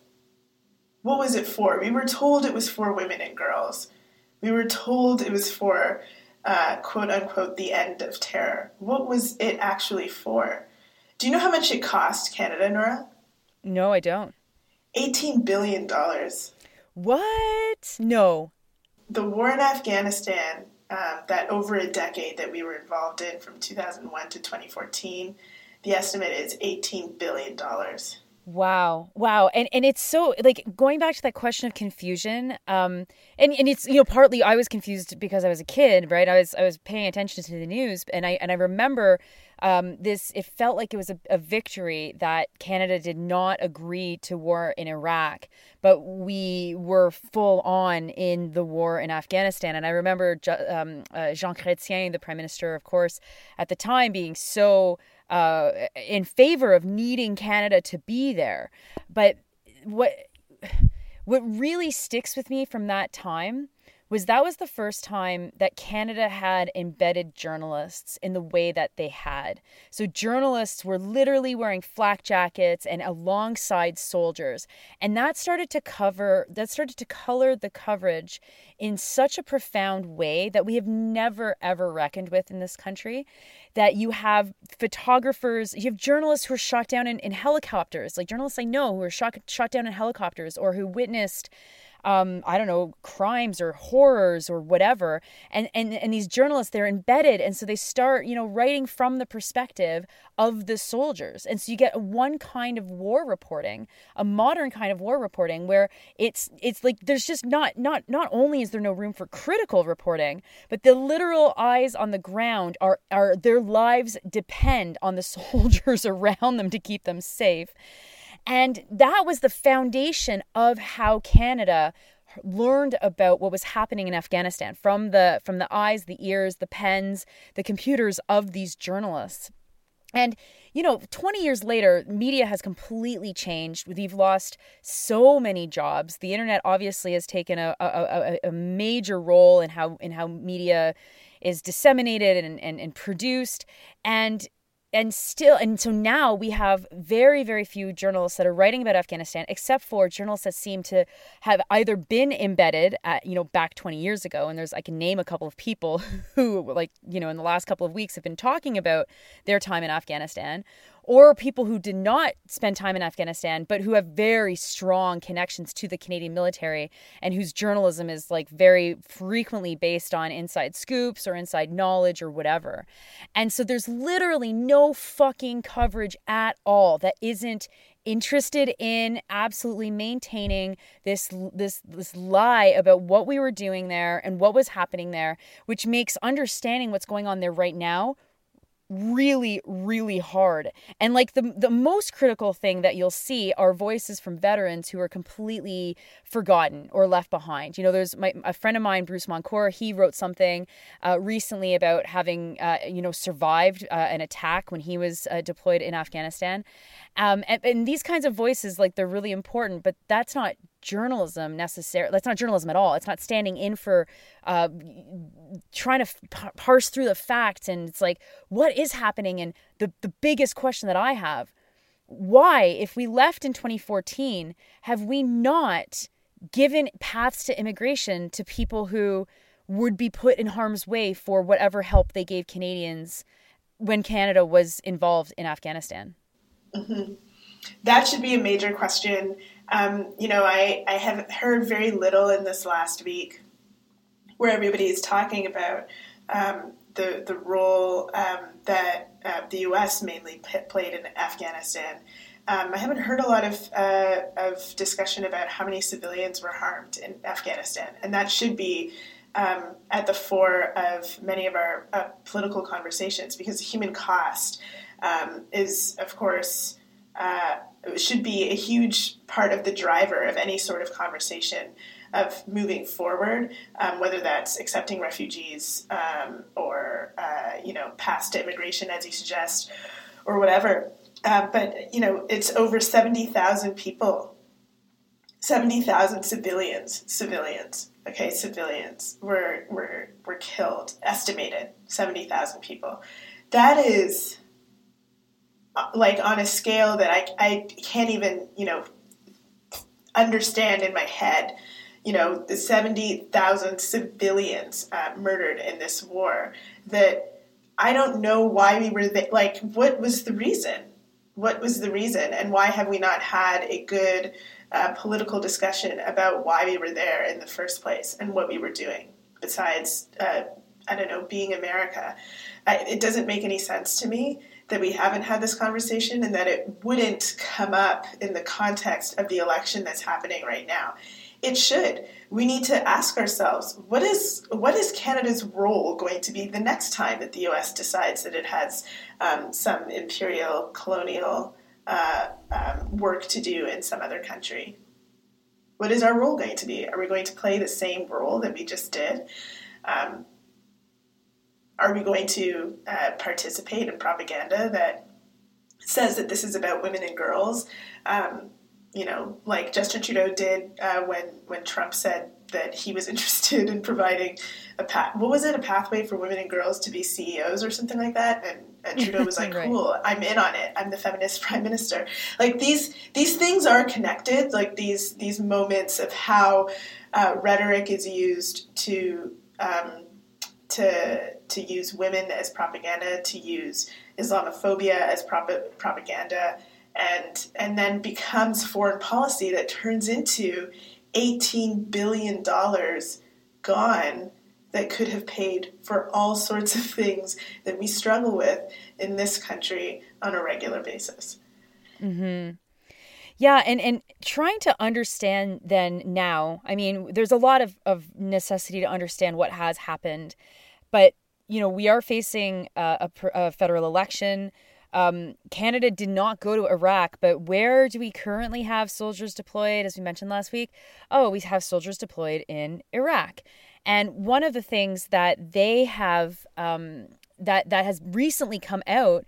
What 1.01 1.19
was 1.19 1.35
it 1.35 1.47
for? 1.47 1.79
We 1.79 1.91
were 1.91 2.05
told 2.05 2.45
it 2.45 2.53
was 2.53 2.69
for 2.69 2.93
women 2.93 3.21
and 3.21 3.37
girls. 3.37 3.89
We 4.41 4.51
were 4.51 4.65
told 4.65 5.21
it 5.21 5.31
was 5.31 5.51
for 5.51 6.01
uh, 6.43 6.77
quote 6.77 7.09
unquote 7.09 7.57
the 7.57 7.73
end 7.73 8.01
of 8.01 8.19
terror. 8.19 8.71
What 8.79 9.07
was 9.07 9.35
it 9.37 9.57
actually 9.59 10.07
for? 10.07 10.67
Do 11.17 11.27
you 11.27 11.33
know 11.33 11.39
how 11.39 11.51
much 11.51 11.71
it 11.71 11.81
cost 11.81 12.33
Canada, 12.33 12.69
Nora? 12.69 13.07
No, 13.63 13.91
I 13.91 13.99
don't. 13.99 14.33
$18 14.97 15.43
billion. 15.45 15.89
What? 16.93 17.97
No. 17.99 18.51
The 19.09 19.23
war 19.23 19.49
in 19.49 19.59
Afghanistan, 19.59 20.65
um, 20.89 21.19
that 21.27 21.49
over 21.49 21.75
a 21.75 21.87
decade 21.87 22.37
that 22.37 22.51
we 22.51 22.63
were 22.63 22.75
involved 22.75 23.21
in 23.21 23.39
from 23.39 23.59
2001 23.59 24.29
to 24.29 24.39
2014, 24.39 25.35
the 25.83 25.91
estimate 25.91 26.31
is 26.31 26.57
$18 26.57 27.17
billion. 27.17 27.57
Wow. 28.45 29.09
Wow. 29.15 29.47
And 29.55 29.67
and 29.73 29.83
it's 29.83 30.01
so 30.01 30.35
like 30.43 30.63
going 30.75 30.99
back 30.99 31.15
to 31.15 31.21
that 31.23 31.33
question 31.33 31.65
of 31.65 31.73
confusion, 31.73 32.57
um 32.67 33.07
and, 33.39 33.53
and 33.53 33.67
it's 33.67 33.87
you 33.87 33.95
know, 33.95 34.03
partly 34.03 34.43
I 34.43 34.55
was 34.55 34.67
confused 34.67 35.19
because 35.19 35.43
I 35.43 35.49
was 35.49 35.59
a 35.59 35.63
kid, 35.63 36.11
right? 36.11 36.29
I 36.29 36.37
was 36.37 36.53
I 36.53 36.61
was 36.61 36.77
paying 36.77 37.07
attention 37.07 37.43
to 37.43 37.51
the 37.53 37.65
news 37.65 38.05
and 38.13 38.25
I 38.25 38.37
and 38.41 38.51
I 38.51 38.55
remember 38.55 39.19
um, 39.61 39.97
this 39.97 40.31
it 40.35 40.45
felt 40.45 40.75
like 40.75 40.93
it 40.93 40.97
was 40.97 41.09
a, 41.09 41.17
a, 41.29 41.37
victory 41.37 42.13
that 42.19 42.49
Canada 42.59 42.99
did 42.99 43.17
not 43.17 43.57
agree 43.61 44.17
to 44.17 44.37
war 44.37 44.73
in 44.77 44.87
Iraq, 44.87 45.47
but 45.81 46.01
we 46.01 46.75
were 46.77 47.11
full 47.11 47.61
on 47.61 48.09
in 48.09 48.51
the 48.51 48.63
war 48.65 48.99
in 48.99 49.09
Afghanistan. 49.09 49.75
And 49.75 49.85
I 49.85 49.89
remember 49.89 50.37
um, 50.69 51.03
uh, 51.13 51.33
Jean 51.33 51.55
Chrétien, 51.55 52.11
the 52.11 52.19
prime 52.19 52.37
minister, 52.37 52.75
of 52.75 52.83
course, 52.83 53.19
at 53.57 53.69
the 53.69 53.75
time, 53.75 54.11
being 54.11 54.35
so 54.35 54.99
uh, 55.29 55.71
in 55.95 56.23
favor 56.23 56.73
of 56.73 56.85
needing 56.85 57.35
Canada 57.35 57.81
to 57.81 57.97
be 57.99 58.33
there. 58.33 58.69
But 59.09 59.37
what 59.83 60.11
what 61.25 61.41
really 61.41 61.91
sticks 61.91 62.35
with 62.35 62.49
me 62.49 62.65
from 62.65 62.87
that 62.87 63.11
time 63.11 63.69
was 64.09 64.25
that 64.25 64.43
was 64.43 64.57
the 64.57 64.67
first 64.67 65.03
time 65.03 65.51
that 65.57 65.75
Canada 65.75 66.29
had 66.29 66.69
embedded 66.75 67.33
journalists 67.33 68.19
in 68.21 68.33
the 68.33 68.41
way 68.41 68.71
that 68.71 68.91
they 68.97 69.09
had. 69.09 69.61
So 69.89 70.05
journalists 70.05 70.85
were 70.85 70.99
literally 70.99 71.55
wearing 71.55 71.81
flak 71.81 72.21
jackets 72.21 72.85
and 72.85 73.01
alongside 73.01 73.97
soldiers. 73.97 74.67
And 75.01 75.17
that 75.17 75.37
started 75.37 75.69
to 75.71 75.81
cover 75.81 76.45
that 76.49 76.69
started 76.69 76.97
to 76.97 77.05
color 77.05 77.55
the 77.55 77.69
coverage 77.69 78.39
in 78.77 78.97
such 78.97 79.37
a 79.37 79.43
profound 79.43 80.05
way 80.05 80.49
that 80.49 80.65
we 80.65 80.75
have 80.75 80.87
never 80.87 81.55
ever 81.61 81.91
reckoned 81.91 82.29
with 82.29 82.51
in 82.51 82.59
this 82.59 82.75
country 82.75 83.25
that 83.73 83.95
you 83.95 84.11
have 84.11 84.53
photographers, 84.79 85.73
you 85.75 85.83
have 85.83 85.97
journalists 85.97 86.45
who 86.45 86.53
are 86.53 86.57
shot 86.57 86.87
down 86.87 87.07
in, 87.07 87.19
in 87.19 87.31
helicopters, 87.31 88.17
like 88.17 88.27
journalists 88.27 88.59
I 88.59 88.63
know 88.63 88.95
who 88.95 89.01
are 89.01 89.09
shot, 89.09 89.37
shot 89.47 89.71
down 89.71 89.87
in 89.87 89.93
helicopters 89.93 90.57
or 90.57 90.73
who 90.73 90.87
witnessed 90.87 91.49
um, 92.05 92.43
I 92.45 92.57
don't 92.57 92.67
know, 92.67 92.93
crimes 93.01 93.59
or 93.59 93.73
horrors 93.73 94.49
or 94.49 94.61
whatever. 94.61 95.21
And, 95.51 95.69
and, 95.73 95.93
and 95.93 96.13
these 96.13 96.27
journalists, 96.27 96.71
they're 96.71 96.87
embedded. 96.87 97.41
And 97.41 97.57
so 97.57 97.65
they 97.65 97.75
start, 97.75 98.27
you 98.27 98.35
know, 98.35 98.45
writing 98.45 98.85
from 98.85 99.17
the 99.17 99.25
perspective 99.25 100.05
of 100.37 100.67
the 100.67 100.77
soldiers. 100.77 101.45
And 101.45 101.59
so 101.59 101.71
you 101.71 101.77
get 101.77 101.99
one 101.99 102.37
kind 102.37 102.77
of 102.77 102.91
war 102.91 103.25
reporting, 103.27 103.87
a 104.15 104.23
modern 104.23 104.69
kind 104.69 104.91
of 104.91 105.01
war 105.01 105.19
reporting 105.19 105.65
where 105.65 105.89
it's, 106.17 106.49
it's 106.61 106.83
like 106.83 106.99
there's 107.01 107.25
just 107.25 107.43
not, 107.43 107.77
not, 107.77 108.03
not 108.07 108.29
only 108.31 108.61
is 108.61 108.69
there 108.69 108.81
no 108.81 108.91
room 108.91 109.11
for 109.11 109.25
critical 109.25 109.83
reporting, 109.83 110.43
but 110.69 110.83
the 110.83 110.93
literal 110.93 111.53
eyes 111.57 111.95
on 111.95 112.11
the 112.11 112.19
ground 112.19 112.77
are, 112.79 112.99
are 113.09 113.35
their 113.35 113.59
lives 113.59 114.15
depend 114.29 114.97
on 115.01 115.15
the 115.15 115.23
soldiers 115.23 116.05
around 116.05 116.57
them 116.57 116.69
to 116.69 116.79
keep 116.79 117.05
them 117.05 117.19
safe. 117.19 117.69
And 118.47 118.83
that 118.91 119.23
was 119.25 119.39
the 119.39 119.49
foundation 119.49 120.43
of 120.53 120.77
how 120.77 121.19
Canada 121.19 121.93
learned 122.43 122.95
about 123.01 123.39
what 123.39 123.51
was 123.51 123.63
happening 123.63 124.07
in 124.07 124.13
Afghanistan 124.13 124.75
from 124.75 125.11
the 125.11 125.39
from 125.43 125.57
the 125.57 125.67
eyes, 125.73 126.05
the 126.05 126.17
ears, 126.19 126.57
the 126.57 126.67
pens, 126.67 127.25
the 127.55 127.63
computers 127.63 128.19
of 128.29 128.51
these 128.51 128.75
journalists. 128.75 129.51
And 130.13 130.35
you 130.73 130.83
know, 130.83 131.01
20 131.09 131.41
years 131.41 131.63
later, 131.63 132.03
media 132.07 132.45
has 132.45 132.61
completely 132.61 133.33
changed. 133.33 133.87
We've 133.87 134.13
lost 134.13 134.57
so 134.81 135.39
many 135.39 135.67
jobs. 135.67 136.17
The 136.17 136.33
internet 136.33 136.61
obviously 136.65 137.13
has 137.13 137.25
taken 137.25 137.57
a, 137.57 137.75
a, 137.79 137.85
a, 138.43 138.49
a 138.49 138.51
major 138.51 139.19
role 139.21 139.61
in 139.61 139.69
how 139.71 139.97
in 140.01 140.11
how 140.11 140.27
media 140.27 140.93
is 141.41 141.61
disseminated 141.61 142.43
and, 142.43 142.59
and, 142.59 142.79
and 142.79 142.93
produced. 142.95 143.65
And 144.03 144.47
and 144.95 145.13
still 145.13 145.57
and 145.57 145.77
so 145.77 145.91
now 145.91 146.33
we 146.33 146.51
have 146.51 146.87
very 146.93 147.43
very 147.43 147.65
few 147.65 147.91
journalists 147.91 148.37
that 148.37 148.47
are 148.47 148.53
writing 148.53 148.81
about 148.81 148.95
afghanistan 148.95 149.45
except 149.49 149.83
for 149.83 150.07
journalists 150.07 150.45
that 150.45 150.55
seem 150.55 150.81
to 150.81 151.05
have 151.41 151.61
either 151.69 151.97
been 151.97 152.31
embedded 152.31 152.95
at 153.03 153.25
you 153.25 153.35
know 153.35 153.43
back 153.43 153.75
20 153.75 153.97
years 153.97 154.23
ago. 154.23 154.47
And 154.47 154.57
there's 154.57 154.73
i 154.73 154.79
can 154.79 154.97
name 154.97 155.19
a 155.19 155.25
couple 155.25 155.47
of 155.47 155.57
people 155.57 156.01
who 156.35 156.71
like 156.73 156.91
you 157.07 157.19
know 157.19 157.27
in 157.27 157.35
the 157.35 157.43
last 157.43 157.65
couple 157.65 157.85
of 157.85 157.93
weeks 157.93 158.15
have 158.15 158.23
been 158.23 158.37
talking 158.37 158.77
about 158.77 159.07
their 159.43 159.59
time 159.59 159.83
in 159.83 159.89
afghanistan 159.89 160.63
or 161.07 161.35
people 161.35 161.65
who 161.65 161.77
did 161.77 161.95
not 161.95 162.33
spend 162.47 162.75
time 162.75 162.95
in 162.95 163.01
Afghanistan, 163.01 163.63
but 163.63 163.81
who 163.81 163.93
have 163.93 164.05
very 164.05 164.55
strong 164.55 165.19
connections 165.19 165.71
to 165.73 165.87
the 165.87 165.97
Canadian 165.97 166.33
military 166.33 166.89
and 167.21 167.33
whose 167.33 167.53
journalism 167.53 168.09
is 168.09 168.31
like 168.31 168.49
very 168.49 168.97
frequently 169.07 169.75
based 169.75 170.15
on 170.15 170.31
inside 170.31 170.75
scoops 170.75 171.27
or 171.27 171.35
inside 171.35 171.71
knowledge 171.71 172.21
or 172.21 172.31
whatever. 172.31 172.87
And 173.35 173.53
so 173.53 173.63
there's 173.63 173.87
literally 173.87 174.51
no 174.51 174.93
fucking 174.93 175.61
coverage 175.61 176.17
at 176.27 176.57
all 176.65 176.97
that 176.99 177.15
isn't 177.21 177.67
interested 178.05 178.73
in 178.79 179.19
absolutely 179.29 179.89
maintaining 179.89 180.77
this 181.03 181.27
this 181.53 181.81
this 181.87 182.15
lie 182.15 182.65
about 182.65 183.01
what 183.01 183.25
we 183.25 183.39
were 183.39 183.51
doing 183.51 183.87
there 183.87 184.21
and 184.23 184.39
what 184.39 184.53
was 184.53 184.67
happening 184.69 185.09
there 185.09 185.37
which 185.65 185.87
makes 185.87 186.15
understanding 186.21 186.91
what's 186.91 187.07
going 187.07 187.25
on 187.25 187.39
there 187.39 187.51
right 187.51 187.75
now 187.75 188.15
really 188.89 189.61
really 189.65 190.19
hard. 190.19 190.71
And 190.99 191.13
like 191.13 191.33
the 191.33 191.53
the 191.57 191.69
most 191.69 192.13
critical 192.13 192.53
thing 192.53 192.81
that 192.81 192.95
you'll 192.95 193.11
see 193.11 193.53
are 193.57 193.73
voices 193.73 194.19
from 194.19 194.37
veterans 194.37 194.89
who 194.89 194.99
are 194.99 195.09
completely 195.09 195.97
forgotten 196.23 196.89
or 196.91 197.07
left 197.07 197.29
behind. 197.29 197.77
You 197.77 197.83
know 197.83 197.91
there's 197.91 198.15
my 198.15 198.33
a 198.43 198.53
friend 198.53 198.77
of 198.77 198.83
mine 198.83 199.05
Bruce 199.05 199.25
Moncur 199.25 199.73
he 199.73 199.93
wrote 199.93 200.15
something 200.15 200.67
uh, 201.03 201.19
recently 201.19 201.73
about 201.73 202.05
having 202.05 202.59
uh, 202.59 202.77
you 202.87 203.01
know 203.01 203.11
survived 203.11 203.85
uh, 203.91 203.95
an 203.95 204.21
attack 204.21 204.71
when 204.71 204.81
he 204.81 204.97
was 204.97 205.27
uh, 205.31 205.41
deployed 205.41 205.81
in 205.81 205.93
Afghanistan. 205.93 206.63
Um, 207.17 207.43
and, 207.47 207.63
and 207.63 207.87
these 207.87 208.03
kinds 208.03 208.25
of 208.25 208.33
voices 208.33 208.77
like 208.77 208.95
they're 208.95 209.07
really 209.07 209.31
important 209.31 209.83
but 209.83 209.95
that's 210.07 210.35
not 210.35 210.55
journalism 210.85 211.57
necessarily 211.57 212.11
that's 212.11 212.25
not 212.25 212.37
journalism 212.37 212.69
at 212.69 212.75
all. 212.75 212.93
It's 212.93 213.07
not 213.07 213.19
standing 213.19 213.57
in 213.57 213.75
for 213.75 214.07
uh, 214.45 214.69
trying 215.73 215.99
to 215.99 216.09
f- 216.31 216.55
parse 216.55 216.89
through 216.89 217.05
the 217.05 217.15
facts 217.15 217.67
and 217.67 217.89
it's 217.89 218.01
like 218.01 218.19
what 218.49 218.77
is 218.77 218.93
happening? 218.93 219.41
And 219.41 219.53
the, 219.79 219.91
the 220.01 220.09
biggest 220.21 220.55
question 220.55 220.87
that 220.87 220.95
i 220.95 221.13
have 221.13 221.51
why 222.07 222.63
if 222.63 222.95
we 222.95 223.07
left 223.07 223.45
in 223.45 223.53
2014 223.53 224.55
have 224.81 225.01
we 225.01 225.23
not 225.23 226.07
given 226.51 226.89
paths 226.99 227.43
to 227.45 227.59
immigration 227.59 228.29
to 228.29 228.43
people 228.43 228.87
who 228.87 229.27
would 229.67 229.97
be 229.97 230.09
put 230.09 230.37
in 230.37 230.47
harm's 230.47 230.85
way 230.85 231.13
for 231.13 231.41
whatever 231.41 231.81
help 231.81 232.13
they 232.13 232.23
gave 232.23 232.47
canadians 232.47 233.23
when 233.77 234.03
canada 234.03 234.45
was 234.45 234.79
involved 234.81 235.33
in 235.37 235.45
afghanistan? 235.45 236.15
Mm-hmm. 236.75 237.13
that 237.83 238.07
should 238.07 238.21
be 238.21 238.33
a 238.33 238.39
major 238.39 238.71
question 238.73 239.35
um, 239.69 240.13
you 240.19 240.27
know, 240.27 240.43
I, 240.43 240.83
I 240.87 240.93
have 240.93 241.29
heard 241.31 241.67
very 241.67 241.91
little 241.91 242.29
in 242.29 242.43
this 242.43 242.65
last 242.65 243.03
week 243.03 243.41
where 244.37 244.51
everybody 244.51 244.87
is 244.87 245.01
talking 245.01 245.47
about 245.47 245.87
um, 246.29 246.73
the, 246.95 247.23
the 247.25 247.35
role 247.35 248.09
um, 248.13 248.39
that 248.65 249.15
uh, 249.23 249.41
the 249.49 249.59
U.S. 249.59 250.01
mainly 250.01 250.41
p- 250.45 250.59
played 250.69 250.93
in 250.93 251.05
Afghanistan. 251.17 251.97
Um, 252.47 252.73
I 252.73 252.77
haven't 252.77 252.99
heard 252.99 253.19
a 253.19 253.27
lot 253.27 253.43
of, 253.43 253.69
uh, 253.75 254.21
of 254.37 254.75
discussion 254.75 255.25
about 255.25 255.47
how 255.47 255.65
many 255.65 255.81
civilians 255.81 256.43
were 256.43 256.51
harmed 256.51 256.97
in 256.97 257.15
Afghanistan, 257.23 257.89
and 258.03 258.13
that 258.13 258.29
should 258.29 258.55
be 258.55 258.93
um, 259.33 259.63
at 259.91 260.07
the 260.07 260.13
fore 260.13 260.71
of 260.77 261.21
many 261.21 261.47
of 261.47 261.55
our 261.55 261.87
uh, 261.91 262.03
political 262.23 262.61
conversations 262.61 263.35
because 263.35 263.59
human 263.59 263.93
cost 263.93 264.61
um, 265.01 265.41
is, 265.51 265.95
of 265.99 266.15
course, 266.15 266.77
uh, 267.19 267.57
should 267.97 268.23
be 268.23 268.49
a 268.49 268.55
huge 268.55 269.17
part 269.27 269.51
of 269.51 269.63
the 269.63 269.71
driver 269.71 270.23
of 270.23 270.37
any 270.37 270.57
sort 270.57 270.81
of 270.81 270.91
conversation 270.91 271.69
of 272.13 272.47
moving 272.47 272.85
forward, 272.85 273.53
um, 273.79 273.99
whether 273.99 274.21
that's 274.21 274.59
accepting 274.59 274.99
refugees 275.01 275.85
um, 275.89 276.43
or 276.55 277.13
uh, 277.17 277.59
you 277.63 277.73
know 277.73 277.91
past 277.97 278.35
immigration, 278.35 278.89
as 278.89 279.05
you 279.05 279.11
suggest, 279.11 279.71
or 280.25 280.39
whatever. 280.39 280.91
Uh, 281.23 281.47
but 281.51 281.93
you 281.93 281.99
know, 281.99 282.25
it's 282.29 282.55
over 282.55 282.79
seventy 282.79 283.25
thousand 283.25 283.75
people, 283.75 284.35
seventy 285.39 285.81
thousand 285.81 286.23
civilians, 286.23 287.03
civilians. 287.07 287.91
Okay, 288.07 288.29
civilians 288.29 289.17
were 289.21 289.65
were 289.69 290.09
were 290.25 290.35
killed. 290.35 290.93
Estimated 291.03 291.69
seventy 291.87 292.25
thousand 292.25 292.61
people. 292.61 293.01
That 293.51 293.77
is 293.77 294.37
like 295.93 296.19
on 296.23 296.39
a 296.39 296.45
scale 296.45 296.97
that 296.97 297.11
I, 297.11 297.27
I 297.37 297.67
can't 297.81 298.09
even, 298.09 298.47
you 298.57 298.65
know, 298.65 298.85
understand 300.13 300.81
in 300.81 300.93
my 300.93 301.01
head. 301.01 301.55
You 302.03 302.13
know, 302.13 302.45
the 302.47 302.55
70,000 302.55 303.79
civilians 303.79 304.87
uh, 304.91 305.11
murdered 305.17 305.59
in 305.59 305.79
this 305.79 306.03
war 306.03 306.53
that 306.87 307.41
I 307.77 307.93
don't 307.93 308.21
know 308.21 308.43
why 308.45 308.79
we 308.79 308.89
were 308.89 309.07
there. 309.07 309.27
Like, 309.31 309.57
what 309.59 309.99
was 309.99 310.23
the 310.23 310.33
reason? 310.33 310.83
What 311.33 311.59
was 311.59 311.81
the 311.81 311.91
reason? 311.91 312.33
And 312.33 312.51
why 312.51 312.67
have 312.67 312.87
we 312.87 312.99
not 312.99 313.21
had 313.21 313.63
a 313.63 313.83
good 313.85 314.33
uh, 314.71 314.93
political 314.93 315.39
discussion 315.39 315.99
about 315.99 316.45
why 316.45 316.65
we 316.65 316.77
were 316.77 316.91
there 316.91 317.23
in 317.25 317.39
the 317.39 317.47
first 317.47 317.81
place 317.81 318.15
and 318.19 318.33
what 318.33 318.47
we 318.47 318.57
were 318.57 318.71
doing 318.71 319.09
besides, 319.41 320.07
uh, 320.19 320.43
I 320.87 320.95
don't 320.95 321.09
know, 321.09 321.23
being 321.23 321.53
America? 321.53 322.15
I, 322.65 322.77
it 322.87 323.01
doesn't 323.01 323.25
make 323.25 323.43
any 323.43 323.59
sense 323.59 323.99
to 323.99 324.07
me 324.07 324.39
that 324.67 324.81
we 324.81 324.91
haven't 324.91 325.21
had 325.21 325.41
this 325.41 325.53
conversation 325.53 326.23
and 326.23 326.33
that 326.33 326.47
it 326.47 326.79
wouldn't 326.83 327.35
come 327.37 327.73
up 327.73 328.07
in 328.19 328.33
the 328.33 328.41
context 328.41 329.19
of 329.19 329.27
the 329.27 329.37
election 329.37 329.83
that's 329.83 330.01
happening 330.01 330.43
right 330.43 330.65
now. 330.65 330.95
It 331.41 331.55
should. 331.55 332.05
We 332.31 332.47
need 332.47 332.63
to 332.65 332.87
ask 332.87 333.17
ourselves 333.17 333.79
what 333.87 334.01
is 334.01 334.47
what 334.49 334.73
is 334.73 334.91
Canada's 334.93 335.43
role 335.43 335.95
going 335.95 336.21
to 336.21 336.31
be 336.31 336.47
the 336.47 336.59
next 336.59 336.93
time 336.93 337.19
that 337.19 337.33
the 337.33 337.41
U.S. 337.41 337.73
decides 337.73 338.23
that 338.23 338.33
it 338.33 338.47
has 338.47 338.83
um, 339.21 339.53
some 339.53 339.89
imperial 339.91 340.69
colonial 340.73 341.55
uh, 341.85 342.29
um, 342.51 342.97
work 342.97 343.27
to 343.27 343.41
do 343.41 343.67
in 343.67 343.83
some 343.83 344.01
other 344.01 344.23
country. 344.23 344.77
What 345.77 345.91
is 345.91 346.01
our 346.01 346.17
role 346.17 346.37
going 346.37 346.55
to 346.55 346.65
be? 346.65 346.87
Are 346.87 346.99
we 346.99 347.07
going 347.07 347.25
to 347.25 347.33
play 347.33 347.59
the 347.59 347.67
same 347.67 348.07
role 348.07 348.39
that 348.39 348.53
we 348.55 348.65
just 348.65 348.91
did? 348.91 349.27
Um, 349.83 350.25
are 351.77 351.93
we 351.93 352.01
going 352.01 352.27
to 352.27 352.77
uh, 352.87 353.11
participate 353.17 353.87
in 353.87 353.97
propaganda 353.97 354.69
that 354.71 355.07
says 355.79 356.15
that 356.15 356.29
this 356.29 356.43
is 356.43 356.55
about 356.55 356.81
women 356.81 357.03
and 357.03 357.15
girls? 357.15 357.67
Um, 358.05 358.49
you 358.93 359.03
know, 359.03 359.37
like 359.45 359.73
Justin 359.73 360.01
Trudeau 360.01 360.33
did 360.33 360.71
uh, 360.81 361.01
when 361.01 361.25
when 361.47 361.65
Trump 361.65 361.93
said 361.93 362.31
that 362.53 362.73
he 362.73 362.93
was 362.93 363.07
interested 363.09 363.69
in 363.69 363.81
providing 363.81 364.37
a 364.79 364.83
path. 364.83 365.15
What 365.15 365.29
was 365.29 365.43
it? 365.43 365.53
A 365.53 365.59
pathway 365.59 366.05
for 366.05 366.15
women 366.15 366.37
and 366.37 366.49
girls 366.49 366.79
to 366.81 366.91
be 366.91 367.03
CEOs 367.03 367.63
or 367.63 367.71
something 367.71 367.97
like 367.97 368.13
that. 368.13 368.45
And, 368.45 368.59
and 368.85 368.99
Trudeau 368.99 369.25
was 369.25 369.37
like, 369.39 369.53
right. 369.53 369.67
"Cool, 369.67 369.95
I'm 370.03 370.23
in 370.23 370.37
on 370.37 370.55
it. 370.55 370.71
I'm 370.77 370.91
the 370.91 370.97
feminist 370.97 371.41
prime 371.43 371.63
minister." 371.63 372.07
Like 372.39 372.57
these 372.57 372.95
these 373.13 373.35
things 373.35 373.65
are 373.65 373.83
connected. 373.83 374.53
Like 374.53 374.77
these 374.77 375.15
these 375.15 375.41
moments 375.41 375.99
of 375.99 376.13
how 376.13 376.69
uh, 377.13 377.35
rhetoric 377.41 377.91
is 377.91 378.07
used 378.07 378.73
to 378.77 379.33
um, 379.59 380.04
to 380.75 381.33
to 381.47 381.61
use 381.61 381.93
women 381.93 382.31
as 382.31 382.49
propaganda, 382.49 383.21
to 383.21 383.37
use 383.37 383.89
Islamophobia 384.17 384.95
as 384.95 385.23
prop- 385.23 385.77
propaganda, 385.77 386.57
and 386.95 387.47
and 387.55 387.77
then 387.77 388.01
becomes 388.01 388.65
foreign 388.65 388.99
policy 388.99 389.51
that 389.51 389.69
turns 389.69 390.07
into 390.07 390.71
$18 391.13 391.89
billion 391.89 392.43
gone 393.61 394.31
that 394.71 394.89
could 394.89 395.07
have 395.07 395.25
paid 395.25 395.71
for 395.81 396.13
all 396.13 396.35
sorts 396.35 396.75
of 396.75 396.81
things 396.81 397.37
that 397.63 397.79
we 397.79 397.87
struggle 397.87 398.35
with 398.35 398.59
in 398.99 399.15
this 399.15 399.37
country 399.41 400.01
on 400.21 400.35
a 400.35 400.43
regular 400.43 400.83
basis. 400.83 401.39
Mm-hmm. 402.01 402.55
Yeah, 403.37 403.63
and, 403.65 403.81
and 403.81 404.01
trying 404.23 404.59
to 404.61 404.75
understand 404.79 405.61
then 405.63 406.01
now, 406.05 406.61
I 406.65 406.75
mean, 406.75 407.13
there's 407.13 407.31
a 407.31 407.37
lot 407.37 407.61
of, 407.61 407.77
of 407.85 408.15
necessity 408.15 408.79
to 408.79 408.85
understand 408.85 409.37
what 409.37 409.51
has 409.51 409.77
happened, 409.77 410.35
but, 410.95 411.13
you 411.49 411.59
know, 411.59 411.67
we 411.67 411.89
are 411.89 412.01
facing 412.01 412.69
a, 412.77 413.09
a, 413.33 413.51
federal 413.51 413.85
election. 413.85 414.53
Um, 414.93 415.35
Canada 415.51 415.91
did 415.91 416.07
not 416.07 416.39
go 416.39 416.55
to 416.55 416.67
Iraq, 416.67 417.17
but 417.19 417.41
where 417.49 417.89
do 417.89 417.99
we 417.99 418.11
currently 418.11 418.61
have 418.61 418.89
soldiers 418.89 419.33
deployed? 419.33 419.85
As 419.85 419.97
we 419.97 420.03
mentioned 420.03 420.31
last 420.31 420.53
week, 420.53 420.71
oh, 421.11 421.29
we 421.29 421.41
have 421.41 421.65
soldiers 421.65 421.97
deployed 421.97 422.45
in 422.47 422.81
Iraq. 422.93 423.41
And 423.85 424.11
one 424.25 424.41
of 424.41 424.53
the 424.53 424.61
things 424.61 425.09
that 425.09 425.51
they 425.51 425.83
have 425.83 426.47
um, 426.55 427.07
that 427.37 427.69
that 427.69 427.83
has 427.83 427.99
recently 428.01 428.57
come 428.57 428.81
out 428.87 429.25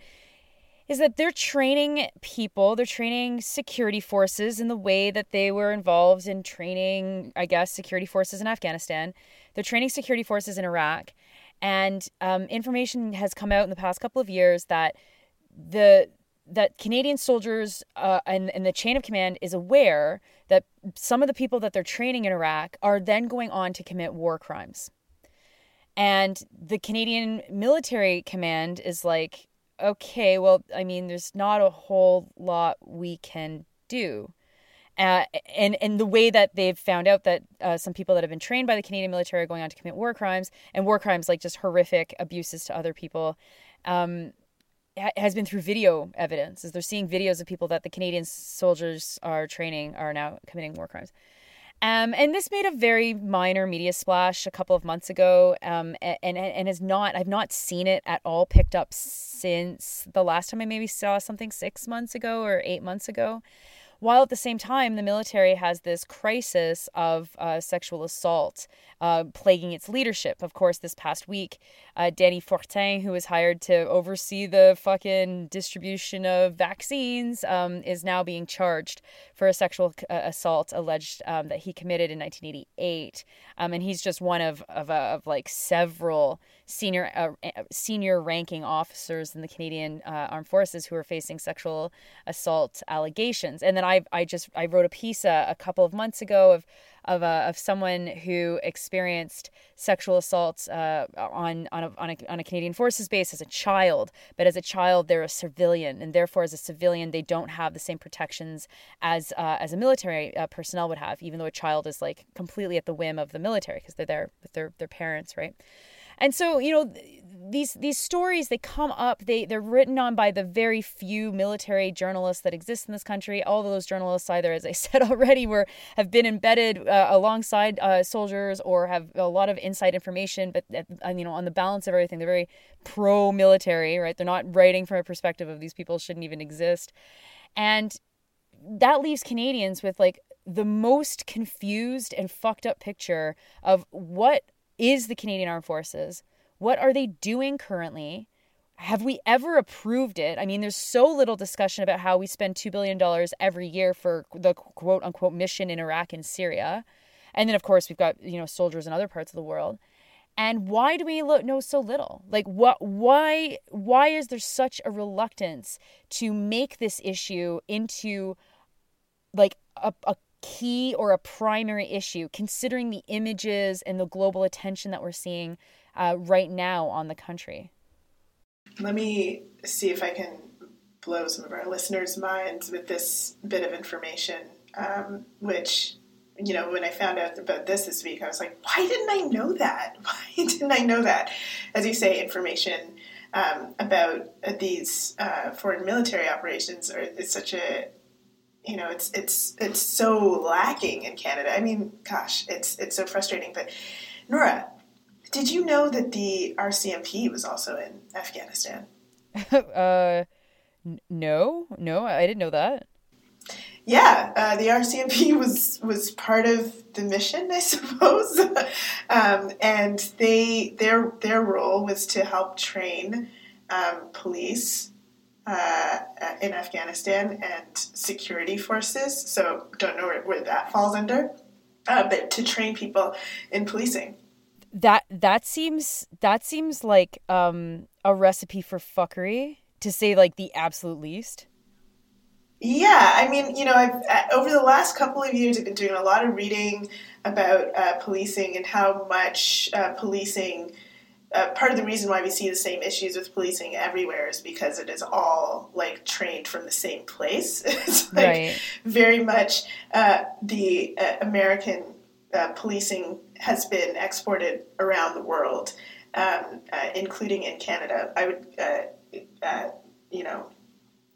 is 0.87 0.99
that 0.99 1.17
they're 1.17 1.31
training 1.31 2.07
people, 2.21 2.77
they're 2.77 2.85
training 2.85 3.41
security 3.41 3.99
forces 3.99 4.61
in 4.61 4.69
the 4.69 4.77
way 4.77 5.11
that 5.11 5.31
they 5.31 5.51
were 5.51 5.73
involved 5.73 6.27
in 6.27 6.43
training, 6.43 7.33
I 7.35 7.45
guess, 7.45 7.71
security 7.71 8.05
forces 8.05 8.39
in 8.39 8.47
Afghanistan. 8.47 9.13
They're 9.53 9.65
training 9.65 9.89
security 9.89 10.23
forces 10.23 10.57
in 10.57 10.63
Iraq. 10.63 11.11
And 11.61 12.07
um, 12.21 12.43
information 12.43 13.13
has 13.13 13.33
come 13.33 13.51
out 13.51 13.63
in 13.63 13.69
the 13.69 13.75
past 13.75 13.99
couple 13.99 14.21
of 14.21 14.29
years 14.29 14.65
that 14.65 14.95
the 15.51 16.09
that 16.49 16.77
Canadian 16.77 17.17
soldiers 17.17 17.83
uh, 17.97 18.19
and, 18.25 18.49
and 18.51 18.65
the 18.65 18.71
chain 18.71 18.95
of 18.95 19.03
command 19.03 19.37
is 19.41 19.53
aware 19.53 20.21
that 20.47 20.63
some 20.95 21.21
of 21.21 21.27
the 21.27 21.33
people 21.33 21.59
that 21.59 21.73
they're 21.73 21.83
training 21.83 22.23
in 22.23 22.31
Iraq 22.31 22.77
are 22.81 22.99
then 23.01 23.27
going 23.27 23.51
on 23.51 23.73
to 23.73 23.83
commit 23.83 24.13
war 24.13 24.39
crimes. 24.39 24.89
And 25.97 26.39
the 26.57 26.79
Canadian 26.79 27.41
military 27.49 28.21
command 28.21 28.79
is 28.79 29.03
like, 29.03 29.47
okay, 29.81 30.37
well, 30.37 30.63
I 30.73 30.83
mean, 30.83 31.07
there's 31.07 31.33
not 31.35 31.61
a 31.61 31.69
whole 31.69 32.31
lot 32.37 32.77
we 32.85 33.17
can 33.17 33.65
do. 33.87 34.31
Uh, 34.97 35.25
and 35.55 35.75
and 35.81 35.99
the 35.99 36.05
way 36.05 36.29
that 36.29 36.55
they've 36.55 36.77
found 36.77 37.07
out 37.07 37.23
that 37.23 37.43
uh, 37.61 37.77
some 37.77 37.93
people 37.93 38.15
that 38.15 38.23
have 38.23 38.29
been 38.29 38.39
trained 38.39 38.65
by 38.65 38.75
the 38.75 38.81
Canadian 38.81 39.11
military 39.11 39.43
are 39.43 39.47
going 39.47 39.61
on 39.61 39.69
to 39.69 39.75
commit 39.75 39.95
war 39.95 40.13
crimes 40.13 40.49
and 40.73 40.85
war 40.85 40.97
crimes 40.97 41.29
like 41.29 41.39
just 41.39 41.57
horrific 41.57 42.15
abuses 42.19 42.65
to 42.65 42.75
other 42.75 42.93
people. 42.93 43.37
Um, 43.85 44.33
has 45.15 45.35
been 45.35 45.45
through 45.45 45.61
video 45.61 46.09
evidence 46.15 46.65
as 46.65 46.71
they're 46.71 46.81
seeing 46.81 47.07
videos 47.07 47.39
of 47.39 47.45
people 47.45 47.67
that 47.67 47.83
the 47.83 47.89
Canadian 47.89 48.25
soldiers 48.25 49.19
are 49.21 49.45
training 49.45 49.95
are 49.95 50.11
now 50.11 50.39
committing 50.47 50.73
war 50.73 50.87
crimes. 50.87 51.13
Um, 51.79 52.15
and 52.15 52.33
this 52.33 52.49
made 52.49 52.65
a 52.65 52.71
very 52.71 53.13
minor 53.13 53.67
media 53.67 53.93
splash 53.93 54.47
a 54.47 54.51
couple 54.51 54.75
of 54.75 54.83
months 54.83 55.11
ago, 55.11 55.55
um, 55.61 55.95
and, 56.01 56.17
and 56.23 56.37
and 56.37 56.67
has 56.67 56.81
not 56.81 57.15
I've 57.15 57.27
not 57.27 57.53
seen 57.53 57.85
it 57.85 58.01
at 58.07 58.21
all 58.25 58.47
picked 58.47 58.73
up 58.73 58.91
since 58.91 60.07
the 60.11 60.23
last 60.23 60.49
time 60.49 60.61
I 60.61 60.65
maybe 60.65 60.87
saw 60.87 61.19
something 61.19 61.51
six 61.51 61.87
months 61.87 62.15
ago 62.15 62.41
or 62.41 62.63
eight 62.65 62.81
months 62.81 63.07
ago 63.07 63.43
while 63.99 64.23
at 64.23 64.29
the 64.29 64.35
same 64.35 64.57
time 64.57 64.95
the 64.95 65.03
military 65.03 65.55
has 65.55 65.81
this 65.81 66.03
crisis 66.03 66.89
of 66.93 67.31
uh, 67.37 67.59
sexual 67.59 68.03
assault 68.03 68.67
uh, 69.01 69.25
plaguing 69.33 69.71
its 69.71 69.89
leadership. 69.89 70.41
Of 70.41 70.53
course, 70.53 70.79
this 70.79 70.95
past 70.95 71.27
week, 71.27 71.59
uh, 71.95 72.11
Dany 72.13 72.41
Fortin, 72.41 73.01
who 73.01 73.11
was 73.11 73.25
hired 73.25 73.61
to 73.61 73.87
oversee 73.87 74.45
the 74.45 74.77
fucking 74.79 75.47
distribution 75.47 76.25
of 76.25 76.55
vaccines, 76.55 77.43
um, 77.43 77.83
is 77.83 78.03
now 78.03 78.23
being 78.23 78.45
charged 78.45 79.01
for 79.33 79.47
a 79.47 79.53
sexual 79.53 79.93
uh, 80.09 80.21
assault 80.23 80.73
alleged 80.73 81.21
um, 81.27 81.47
that 81.49 81.59
he 81.59 81.73
committed 81.73 82.09
in 82.11 82.19
1988. 82.19 83.23
Um, 83.57 83.73
and 83.73 83.83
he's 83.83 84.01
just 84.01 84.21
one 84.21 84.41
of 84.41 84.63
of, 84.69 84.89
uh, 84.89 85.15
of 85.15 85.27
like 85.27 85.47
several 85.49 86.39
senior 86.67 87.09
uh, 87.15 87.63
senior 87.71 88.21
ranking 88.21 88.63
officers 88.63 89.33
in 89.33 89.41
the 89.41 89.47
Canadian 89.47 90.01
uh, 90.05 90.27
Armed 90.29 90.47
Forces 90.47 90.85
who 90.85 90.95
are 90.95 91.03
facing 91.03 91.39
sexual 91.39 91.91
assault 92.27 92.83
allegations. 92.87 93.63
And 93.63 93.75
then 93.75 93.83
I 93.83 94.03
I 94.11 94.25
just 94.25 94.49
I 94.55 94.65
wrote 94.67 94.85
a 94.85 94.89
piece 94.89 95.25
a, 95.25 95.47
a 95.49 95.55
couple 95.55 95.83
of 95.85 95.93
months 95.93 96.21
ago 96.21 96.51
of 96.51 96.65
of, 97.05 97.21
a, 97.23 97.45
of 97.47 97.57
someone 97.57 98.07
who 98.07 98.59
experienced 98.63 99.49
sexual 99.75 100.17
assaults 100.17 100.67
uh, 100.67 101.07
on 101.17 101.69
on 101.71 101.85
a, 101.85 101.91
on 101.97 102.09
a, 102.09 102.17
on 102.29 102.39
a 102.41 102.43
Canadian 102.43 102.73
Forces 102.73 103.07
base 103.07 103.33
as 103.33 103.39
a 103.39 103.45
child. 103.45 104.11
But 104.35 104.45
as 104.45 104.57
a 104.57 104.61
child, 104.61 105.07
they're 105.07 105.23
a 105.23 105.29
civilian, 105.29 106.01
and 106.01 106.13
therefore, 106.13 106.43
as 106.43 106.51
a 106.51 106.57
civilian, 106.57 107.11
they 107.11 107.21
don't 107.21 107.49
have 107.49 107.73
the 107.73 107.79
same 107.79 107.97
protections 107.97 108.67
as 109.01 109.31
uh, 109.37 109.57
as 109.59 109.71
a 109.71 109.77
military 109.77 110.35
uh, 110.35 110.47
personnel 110.47 110.89
would 110.89 110.97
have. 110.97 111.23
Even 111.23 111.39
though 111.39 111.45
a 111.45 111.51
child 111.51 111.87
is 111.87 112.01
like 112.01 112.25
completely 112.35 112.75
at 112.75 112.85
the 112.85 112.93
whim 112.93 113.17
of 113.17 113.31
the 113.31 113.39
military 113.39 113.79
because 113.79 113.95
they're 113.95 114.05
there 114.05 114.31
with 114.41 114.51
their 114.51 114.73
their 114.77 114.89
parents, 114.89 115.37
right? 115.37 115.55
And 116.17 116.33
so, 116.33 116.59
you 116.59 116.71
know, 116.71 116.93
these 117.49 117.75
these 117.75 117.97
stories 117.97 118.49
they 118.49 118.57
come 118.57 118.91
up 118.91 119.23
they 119.25 119.45
they're 119.45 119.61
written 119.61 119.97
on 119.97 120.15
by 120.15 120.31
the 120.31 120.43
very 120.43 120.81
few 120.81 121.31
military 121.31 121.91
journalists 121.91 122.41
that 122.43 122.53
exist 122.53 122.87
in 122.87 122.91
this 122.91 123.03
country. 123.03 123.43
All 123.43 123.61
of 123.61 123.65
those 123.65 123.85
journalists 123.85 124.29
either 124.29 124.51
as 124.51 124.65
i 124.65 124.71
said 124.73 125.01
already 125.01 125.47
were 125.47 125.65
have 125.95 126.11
been 126.11 126.25
embedded 126.25 126.87
uh, 126.87 127.07
alongside 127.09 127.79
uh, 127.79 128.03
soldiers 128.03 128.59
or 128.61 128.87
have 128.87 129.07
a 129.15 129.29
lot 129.29 129.47
of 129.49 129.57
inside 129.59 129.93
information 129.93 130.51
but 130.51 130.65
uh, 131.05 131.09
you 131.09 131.23
know 131.23 131.31
on 131.31 131.45
the 131.45 131.51
balance 131.51 131.87
of 131.87 131.93
everything 131.93 132.19
they're 132.19 132.27
very 132.27 132.49
pro 132.83 133.31
military 133.31 133.97
right? 133.97 134.17
They're 134.17 134.25
not 134.25 134.53
writing 134.55 134.85
from 134.85 134.97
a 134.97 135.03
perspective 135.03 135.47
of 135.47 135.59
these 135.59 135.73
people 135.73 135.99
shouldn't 135.99 136.23
even 136.23 136.41
exist. 136.41 136.91
And 137.55 137.95
that 138.63 139.01
leaves 139.01 139.23
canadians 139.23 139.83
with 139.83 139.99
like 139.99 140.19
the 140.45 140.65
most 140.65 141.25
confused 141.25 142.13
and 142.17 142.31
fucked 142.31 142.65
up 142.65 142.79
picture 142.79 143.35
of 143.63 143.85
what 143.91 144.43
is 144.77 145.07
the 145.07 145.15
Canadian 145.15 145.49
Armed 145.49 145.65
Forces? 145.65 146.23
What 146.57 146.79
are 146.79 146.93
they 146.93 147.07
doing 147.07 147.57
currently? 147.57 148.27
Have 148.75 149.01
we 149.01 149.19
ever 149.25 149.57
approved 149.57 150.19
it? 150.19 150.37
I 150.37 150.45
mean, 150.45 150.61
there's 150.61 150.75
so 150.75 151.05
little 151.07 151.35
discussion 151.35 151.83
about 151.83 151.99
how 151.99 152.17
we 152.17 152.27
spend 152.27 152.55
$2 152.55 152.71
billion 152.71 152.99
every 153.39 153.67
year 153.67 153.93
for 153.93 154.25
the 154.33 154.53
quote 154.53 155.03
unquote 155.03 155.33
mission 155.33 155.69
in 155.69 155.79
Iraq 155.79 156.13
and 156.13 156.25
Syria. 156.25 156.85
And 157.33 157.49
then, 157.49 157.55
of 157.55 157.63
course, 157.63 157.89
we've 157.89 157.97
got, 157.97 158.21
you 158.21 158.39
know, 158.39 158.45
soldiers 158.45 158.87
in 158.87 158.93
other 158.93 159.07
parts 159.07 159.31
of 159.31 159.35
the 159.35 159.43
world. 159.43 159.79
And 160.37 160.67
why 160.67 160.97
do 160.97 161.05
we 161.05 161.21
know 161.23 161.59
so 161.59 161.79
little? 161.79 162.23
Like, 162.29 162.45
what, 162.47 162.79
why, 162.79 163.57
why 163.69 164.09
is 164.09 164.27
there 164.27 164.37
such 164.37 164.79
a 164.85 164.91
reluctance 164.91 165.79
to 166.11 166.31
make 166.31 166.77
this 166.77 167.01
issue 167.03 167.59
into 167.67 168.37
like 169.33 169.57
a, 169.81 169.93
a 170.05 170.15
key 170.47 170.95
or 170.97 171.11
a 171.11 171.17
primary 171.17 171.91
issue, 171.91 172.29
considering 172.31 172.89
the 172.89 173.03
images 173.07 173.81
and 173.81 173.99
the 173.99 174.07
global 174.07 174.43
attention 174.43 174.91
that 174.91 175.01
we're 175.01 175.11
seeing 175.11 175.57
uh, 175.95 176.15
right 176.17 176.49
now 176.49 176.87
on 176.87 177.07
the 177.07 177.15
country? 177.15 177.71
Let 178.79 178.95
me 178.95 179.43
see 179.65 179.89
if 179.89 180.01
I 180.01 180.11
can 180.11 180.37
blow 181.01 181.27
some 181.27 181.45
of 181.45 181.51
our 181.51 181.67
listeners' 181.67 182.17
minds 182.17 182.71
with 182.71 182.87
this 182.87 183.35
bit 183.45 183.65
of 183.65 183.73
information, 183.73 184.41
um, 184.77 185.25
which, 185.39 185.95
you 186.39 186.53
know, 186.53 186.71
when 186.71 186.83
I 186.83 186.91
found 186.91 187.19
out 187.19 187.37
about 187.37 187.65
this 187.65 187.85
this 187.85 188.03
week, 188.03 188.21
I 188.21 188.27
was 188.27 188.39
like, 188.39 188.57
why 188.63 188.87
didn't 188.87 189.09
I 189.09 189.27
know 189.27 189.53
that? 189.53 189.97
Why 190.01 190.45
didn't 190.45 190.71
I 190.71 190.79
know 190.79 191.01
that? 191.01 191.31
As 191.73 191.85
you 191.85 191.93
say, 191.93 192.21
information 192.21 192.95
um, 193.33 193.75
about 193.79 194.27
these 194.59 195.15
uh, 195.19 195.51
foreign 195.51 195.85
military 195.85 196.29
operations 196.29 196.89
are, 196.91 196.99
is 196.99 197.31
such 197.31 197.53
a 197.53 197.87
you 198.67 198.75
know, 198.75 198.89
it's 198.89 199.11
it's 199.11 199.55
it's 199.59 199.81
so 199.81 200.19
lacking 200.19 201.03
in 201.03 201.15
Canada. 201.15 201.55
I 201.55 201.61
mean, 201.61 201.93
gosh, 202.03 202.45
it's 202.47 202.77
it's 202.77 202.95
so 202.95 203.05
frustrating. 203.05 203.51
But 203.53 203.69
Nora, 204.27 204.67
did 205.31 205.49
you 205.49 205.65
know 205.65 205.89
that 205.89 206.11
the 206.11 206.55
RCMP 206.57 207.31
was 207.31 207.45
also 207.45 207.77
in 207.77 208.01
Afghanistan? 208.15 208.87
uh, 209.51 210.25
no, 211.09 211.67
no, 211.77 212.05
I 212.05 212.25
didn't 212.25 212.39
know 212.39 212.49
that. 212.49 212.87
Yeah, 213.85 214.33
uh, 214.35 214.57
the 214.57 214.67
RCMP 214.67 215.37
was 215.39 215.79
was 215.81 216.11
part 216.11 216.45
of 216.45 216.93
the 216.93 217.03
mission, 217.03 217.49
I 217.51 217.59
suppose, 217.73 218.39
um, 219.09 219.51
and 219.61 219.99
they 220.17 220.75
their 220.77 221.13
their 221.21 221.41
role 221.41 221.85
was 221.85 222.05
to 222.07 222.25
help 222.25 222.57
train 222.57 223.29
um, 223.69 224.09
police 224.11 224.91
uh, 225.47 225.99
in 226.41 226.53
Afghanistan 226.53 227.39
and 227.41 227.65
security 227.73 228.57
forces. 228.57 229.29
So 229.29 229.67
don't 229.77 229.97
know 229.97 230.07
where, 230.07 230.21
where 230.23 230.43
that 230.43 230.71
falls 230.71 230.95
under, 230.95 231.31
uh, 231.87 232.07
but 232.09 232.29
to 232.31 232.43
train 232.43 232.75
people 232.75 233.15
in 233.51 233.65
policing. 233.65 234.15
That 234.73 235.03
that 235.09 235.45
seems 235.45 236.05
that 236.19 236.43
seems 236.43 236.83
like 236.83 237.19
um, 237.29 237.87
a 238.03 238.13
recipe 238.13 238.61
for 238.61 238.77
fuckery, 238.77 239.57
to 239.79 239.91
say 239.91 240.15
like 240.15 240.35
the 240.35 240.53
absolute 240.53 240.99
least. 240.99 241.47
Yeah, 242.59 243.13
I 243.15 243.27
mean, 243.27 243.55
you 243.55 243.65
know, 243.65 243.73
I've 243.73 244.03
uh, 244.09 244.23
over 244.33 244.49
the 244.49 244.61
last 244.61 244.97
couple 244.97 245.23
of 245.23 245.33
years, 245.33 245.57
I've 245.57 245.65
been 245.65 245.73
doing 245.73 245.93
a 245.93 246.01
lot 246.01 246.25
of 246.25 246.35
reading 246.35 246.89
about 247.23 247.75
uh, 247.75 247.93
policing 247.99 248.57
and 248.57 248.65
how 248.65 249.05
much 249.09 249.69
uh, 249.73 249.93
policing 249.93 250.73
uh, 251.33 251.49
part 251.49 251.71
of 251.71 251.77
the 251.77 251.83
reason 251.83 252.09
why 252.09 252.21
we 252.21 252.29
see 252.29 252.49
the 252.49 252.55
same 252.55 252.81
issues 252.81 253.17
with 253.17 253.33
policing 253.33 253.75
everywhere 253.75 254.29
is 254.29 254.39
because 254.39 254.79
it 254.79 254.89
is 254.89 255.01
all 255.01 255.69
like 255.73 256.05
trained 256.05 256.47
from 256.47 256.63
the 256.63 256.71
same 256.71 257.03
place. 257.03 257.61
it's 257.65 258.13
like 258.13 258.25
Right. 258.25 258.59
very 258.85 259.23
much 259.23 259.63
uh, 259.93 260.23
the 260.41 260.97
uh, 260.97 261.17
American 261.21 261.95
uh, 262.33 262.49
policing 262.53 263.19
has 263.37 263.65
been 263.65 263.95
exported 263.95 264.61
around 264.79 265.15
the 265.15 265.21
world, 265.21 265.73
um, 266.13 266.61
uh, 266.71 266.89
including 266.95 267.43
in 267.43 267.59
Canada. 267.59 268.13
I 268.15 268.27
would, 268.27 268.47
uh, 268.57 268.81
uh, 269.41 269.69
you 270.11 270.23
know, 270.23 270.49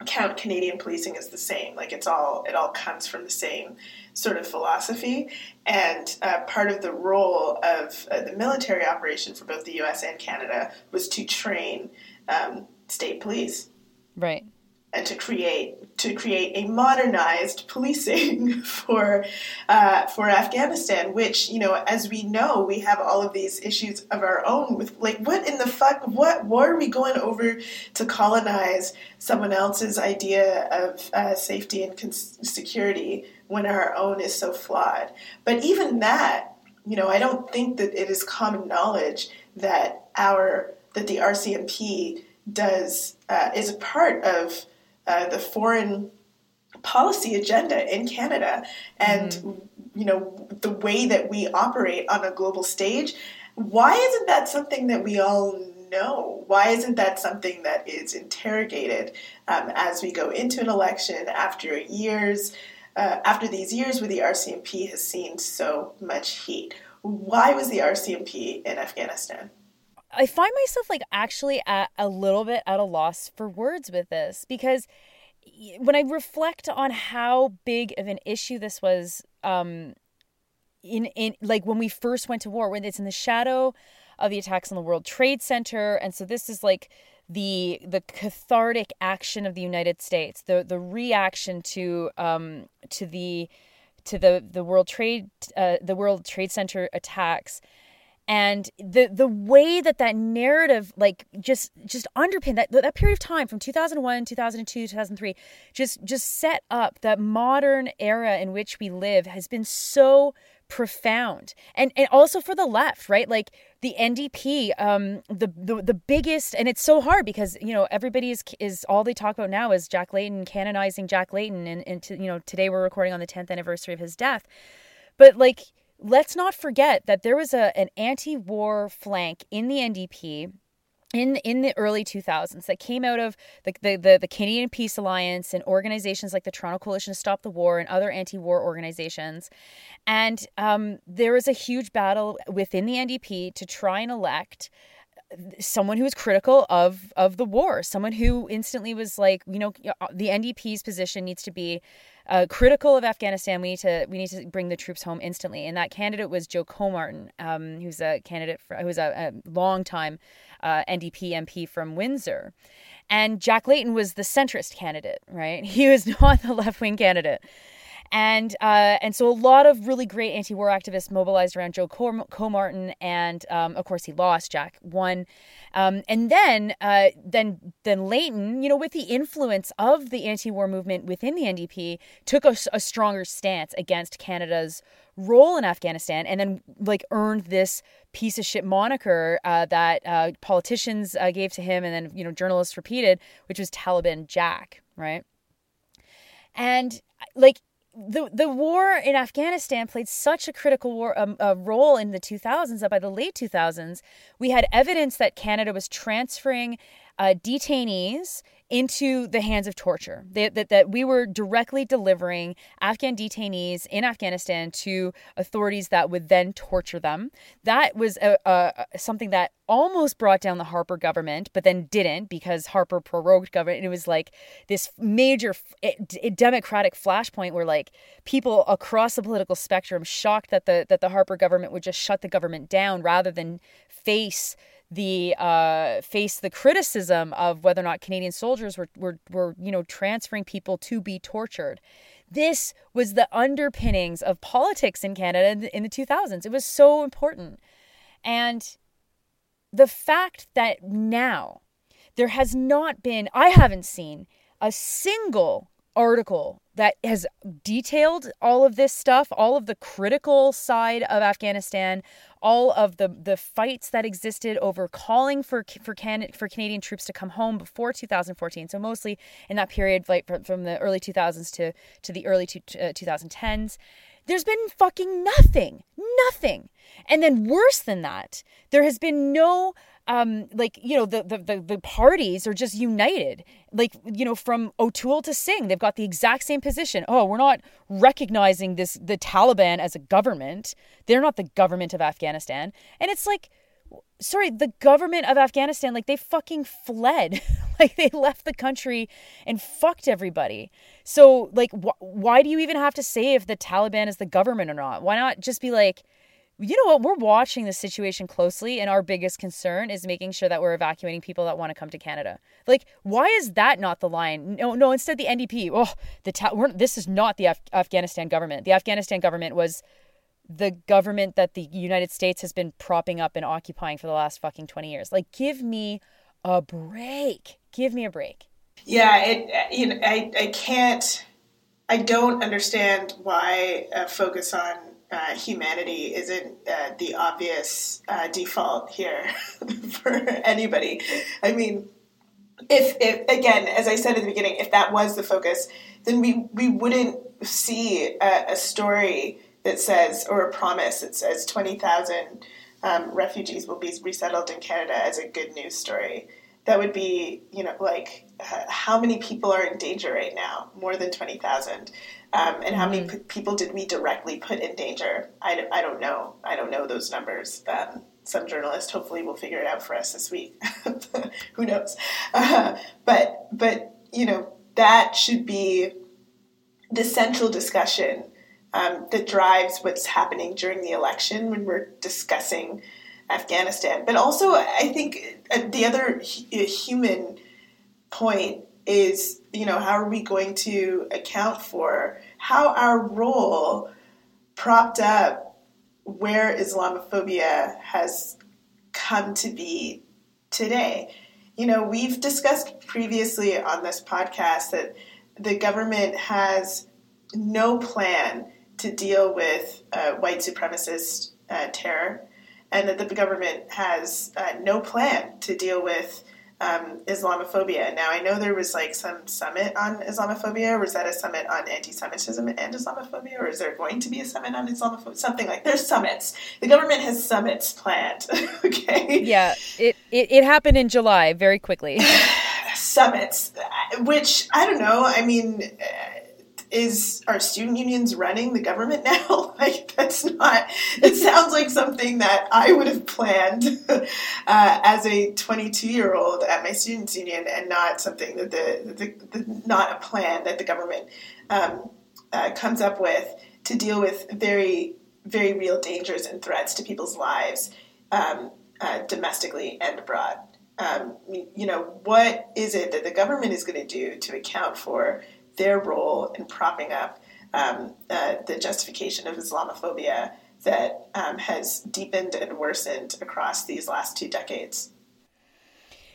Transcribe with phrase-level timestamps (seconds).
[0.06, 1.76] count Canadian policing as the same.
[1.76, 3.76] Like it's all it all comes from the same
[4.14, 5.30] sort of philosophy.
[5.66, 10.04] And uh, part of the role of uh, the military operation for both the U.S.
[10.04, 11.90] and Canada was to train
[12.28, 13.70] um, state police
[14.16, 14.46] Right.
[14.94, 19.24] And to create to create a modernized policing for
[19.70, 24.02] uh, for Afghanistan, which you know, as we know, we have all of these issues
[24.12, 24.76] of our own.
[24.76, 26.08] With like, what in the fuck?
[26.08, 27.60] What war are we going over
[27.94, 34.38] to colonize someone else's idea of uh, safety and cons- security when our own is
[34.38, 35.12] so flawed?
[35.46, 40.74] But even that, you know, I don't think that it is common knowledge that our
[40.94, 44.66] that the RCMP does uh, is a part of
[45.08, 46.12] uh, the foreign
[46.84, 48.64] policy agenda in Canada,
[48.98, 49.62] and
[49.96, 53.16] you know the way that we operate on a global stage.
[53.56, 55.60] Why isn't that something that we all
[55.92, 56.44] know?
[56.48, 59.14] Why isn't that something that is interrogated
[59.48, 62.56] um, as we go into an election after years?
[62.94, 67.78] Uh, after these years where the RCMP has seen so much heat, why was the
[67.78, 69.50] RCMP in Afghanistan?
[70.14, 74.10] I find myself like actually at a little bit at a loss for words with
[74.10, 74.88] this because
[75.80, 79.94] when I reflect on how big of an issue this was um
[80.84, 83.74] in in like when we first went to war when it's in the shadow
[84.20, 86.90] of the attacks on the World Trade Center and so this is like
[87.30, 93.50] the the cathartic action of the United States the the reaction to um to the
[94.06, 97.62] to the the World Trade uh, the World Trade Center attacks
[98.32, 103.20] and the the way that that narrative like just just underpinned that that period of
[103.20, 105.36] time from 2001 2002 2003
[105.74, 110.34] just just set up that modern era in which we live has been so
[110.70, 111.54] profound.
[111.76, 113.28] And and also for the left right?
[113.28, 117.86] Like the NDP um the the, the biggest and it's so hard because you know
[117.92, 121.86] everybody is is all they talk about now is Jack Layton canonizing Jack Layton and
[121.86, 124.48] and to, you know today we're recording on the 10th anniversary of his death.
[125.18, 130.52] But like let's not forget that there was a an anti-war flank in the NDP
[131.14, 134.98] in in the early 2000s that came out of the, the, the, the Canadian Peace
[134.98, 139.50] Alliance and organizations like the Toronto Coalition to Stop the War and other anti-war organizations.
[140.08, 144.70] And um, there was a huge battle within the NDP to try and elect
[145.60, 149.74] someone who was critical of of the war, someone who instantly was like, you know,
[150.14, 151.82] the NDP's position needs to be
[152.28, 153.62] uh, critical of Afghanistan.
[153.62, 155.66] We need to we need to bring the troops home instantly.
[155.66, 159.84] And that candidate was Joe Comartin, um, who's a candidate for, who's a, a long
[159.84, 160.20] time
[160.62, 162.54] uh, NDP MP from Windsor.
[163.10, 165.64] And Jack Layton was the centrist candidate, right?
[165.72, 167.44] He was not the left wing candidate.
[168.12, 172.26] And uh, and so a lot of really great anti-war activists mobilized around Joe Com-
[172.30, 174.52] Comartin, and um, of course he lost.
[174.52, 175.26] Jack won,
[175.74, 180.68] um, and then uh, then then Layton, you know, with the influence of the anti-war
[180.68, 184.82] movement within the NDP, took a, a stronger stance against Canada's
[185.16, 190.32] role in Afghanistan, and then like earned this piece of shit moniker uh, that uh,
[190.42, 194.82] politicians uh, gave to him, and then you know journalists repeated, which was Taliban Jack,
[194.98, 195.24] right?
[196.56, 197.02] And
[197.36, 197.62] like
[197.94, 202.20] the the war in Afghanistan played such a critical war, um, uh, role in the
[202.20, 204.02] 2000s that by the late 2000s
[204.40, 206.78] we had evidence that Canada was transferring
[207.20, 210.24] uh, detainees into the hands of torture.
[210.32, 216.30] That, that that we were directly delivering Afghan detainees in Afghanistan to authorities that would
[216.30, 217.32] then torture them.
[217.66, 222.30] That was a, a, something that almost brought down the Harper government, but then didn't
[222.30, 223.84] because Harper prorogued government.
[223.84, 224.32] It was like
[224.68, 225.54] this major
[226.34, 227.92] democratic flashpoint where like
[228.24, 232.22] people across the political spectrum shocked that the that the Harper government would just shut
[232.22, 234.56] the government down rather than face
[234.92, 239.72] the uh, face the criticism of whether or not Canadian soldiers were, were were you
[239.72, 241.80] know transferring people to be tortured.
[242.30, 246.46] This was the underpinnings of politics in Canada in the, in the 2000s.
[246.46, 247.60] It was so important,
[248.24, 248.78] and
[249.72, 251.62] the fact that now
[252.16, 254.28] there has not been, I haven't seen
[254.60, 257.26] a single article that has
[257.64, 262.02] detailed all of this stuff, all of the critical side of Afghanistan,
[262.42, 267.06] all of the the fights that existed over calling for for Can, for Canadian troops
[267.06, 268.70] to come home before 2014.
[268.70, 269.18] So mostly
[269.50, 273.78] in that period, like from the early 2000s to to the early two, uh, 2010s.
[274.28, 275.84] There's been fucking nothing,
[276.28, 276.70] nothing.
[277.08, 279.74] And then worse than that, there has been no
[280.12, 283.46] um, like you know the, the the parties are just united.
[283.72, 287.06] Like you know from O'Toole to Singh they've got the exact same position.
[287.08, 290.76] Oh we're not recognizing this the Taliban as a government.
[291.06, 292.74] They're not the government of Afghanistan.
[293.00, 293.50] And it's like
[294.20, 297.42] sorry the government of Afghanistan like they fucking fled.
[297.80, 299.10] Like they left the country
[299.48, 300.70] and fucked everybody.
[301.04, 304.26] So like wh- why do you even have to say if the Taliban is the
[304.28, 305.02] government or not?
[305.02, 306.04] Why not just be like
[306.60, 307.02] you know what?
[307.02, 311.22] We're watching the situation closely, and our biggest concern is making sure that we're evacuating
[311.22, 312.40] people that want to come to Canada.
[312.68, 314.56] Like, why is that not the line?
[314.56, 314.92] No, no.
[314.92, 315.72] Instead, the NDP.
[315.74, 315.92] Oh,
[316.24, 318.66] the ta- this is not the Af- Afghanistan government.
[318.66, 319.82] The Afghanistan government was
[320.48, 324.40] the government that the United States has been propping up and occupying for the last
[324.40, 325.12] fucking twenty years.
[325.12, 326.00] Like, give me
[326.44, 327.58] a break.
[327.72, 328.46] Give me a break.
[328.86, 329.72] Yeah, it.
[329.72, 331.26] You know, I I can't.
[331.90, 334.76] I don't understand why a focus on
[335.12, 339.28] uh, humanity isn't uh, the obvious uh, default here
[339.92, 341.02] for anybody.
[341.44, 341.90] I mean,
[342.70, 345.68] if, if again, as I said at the beginning, if that was the focus,
[346.06, 351.46] then we we wouldn't see a, a story that says or a promise that says
[351.46, 352.46] twenty thousand
[352.84, 356.28] um, refugees will be resettled in Canada as a good news story.
[356.66, 360.72] That would be, you know, like how many people are in danger right now?
[360.80, 361.92] More than twenty thousand
[362.34, 363.18] um, and how many mm-hmm.
[363.18, 365.30] p- people did we directly put in danger?
[365.42, 366.36] I, d- I don't know.
[366.44, 367.64] I don't know those numbers.
[367.68, 370.62] Um, some journalist hopefully will figure it out for us this week.
[371.54, 371.98] Who knows?
[372.34, 375.92] Uh, but but you know that should be
[376.92, 378.26] the central discussion
[378.74, 382.82] um, that drives what's happening during the election when we're discussing
[383.30, 384.04] Afghanistan.
[384.06, 387.38] But also, I think uh, the other human
[388.10, 393.90] point is you know how are we going to account for how our role
[394.56, 395.58] propped up
[396.04, 398.38] where Islamophobia has
[398.92, 400.04] come to be
[400.50, 401.14] today.
[401.58, 404.96] You know, we've discussed previously on this podcast that
[405.40, 406.88] the government has
[407.34, 412.22] no plan to deal with uh, white supremacist uh, terror,
[412.72, 416.24] and that the government has uh, no plan to deal with
[416.62, 417.94] um, Islamophobia.
[417.96, 420.80] Now, I know there was like some summit on Islamophobia.
[420.80, 424.26] Was that a summit on anti-Semitism and Islamophobia, or is there going to be a
[424.26, 425.18] summit on Islamophobia?
[425.18, 426.36] Something like there's summits.
[426.62, 428.28] The government has summits planned.
[428.66, 429.22] okay.
[429.24, 432.00] Yeah, it, it it happened in July very quickly.
[432.76, 433.52] summits,
[434.02, 435.04] which I don't know.
[435.06, 435.72] I mean
[436.72, 439.54] is our student unions running the government now?
[439.60, 440.68] like that's not.
[441.02, 444.06] It sounds like something that I would have planned uh,
[444.48, 449.40] as a 22 year old at my students union, and not something that the, the,
[449.40, 451.10] the not a plan that the government
[451.50, 451.90] um,
[452.32, 453.28] uh, comes up with
[453.66, 454.96] to deal with very
[455.26, 457.72] very real dangers and threats to people's lives
[458.12, 460.38] um, uh, domestically and abroad.
[460.80, 464.78] Um, you know, what is it that the government is going to do to account
[464.78, 465.24] for
[465.62, 470.32] their role in propping up um, uh, the justification of Islamophobia
[470.64, 474.90] that um, has deepened and worsened across these last two decades.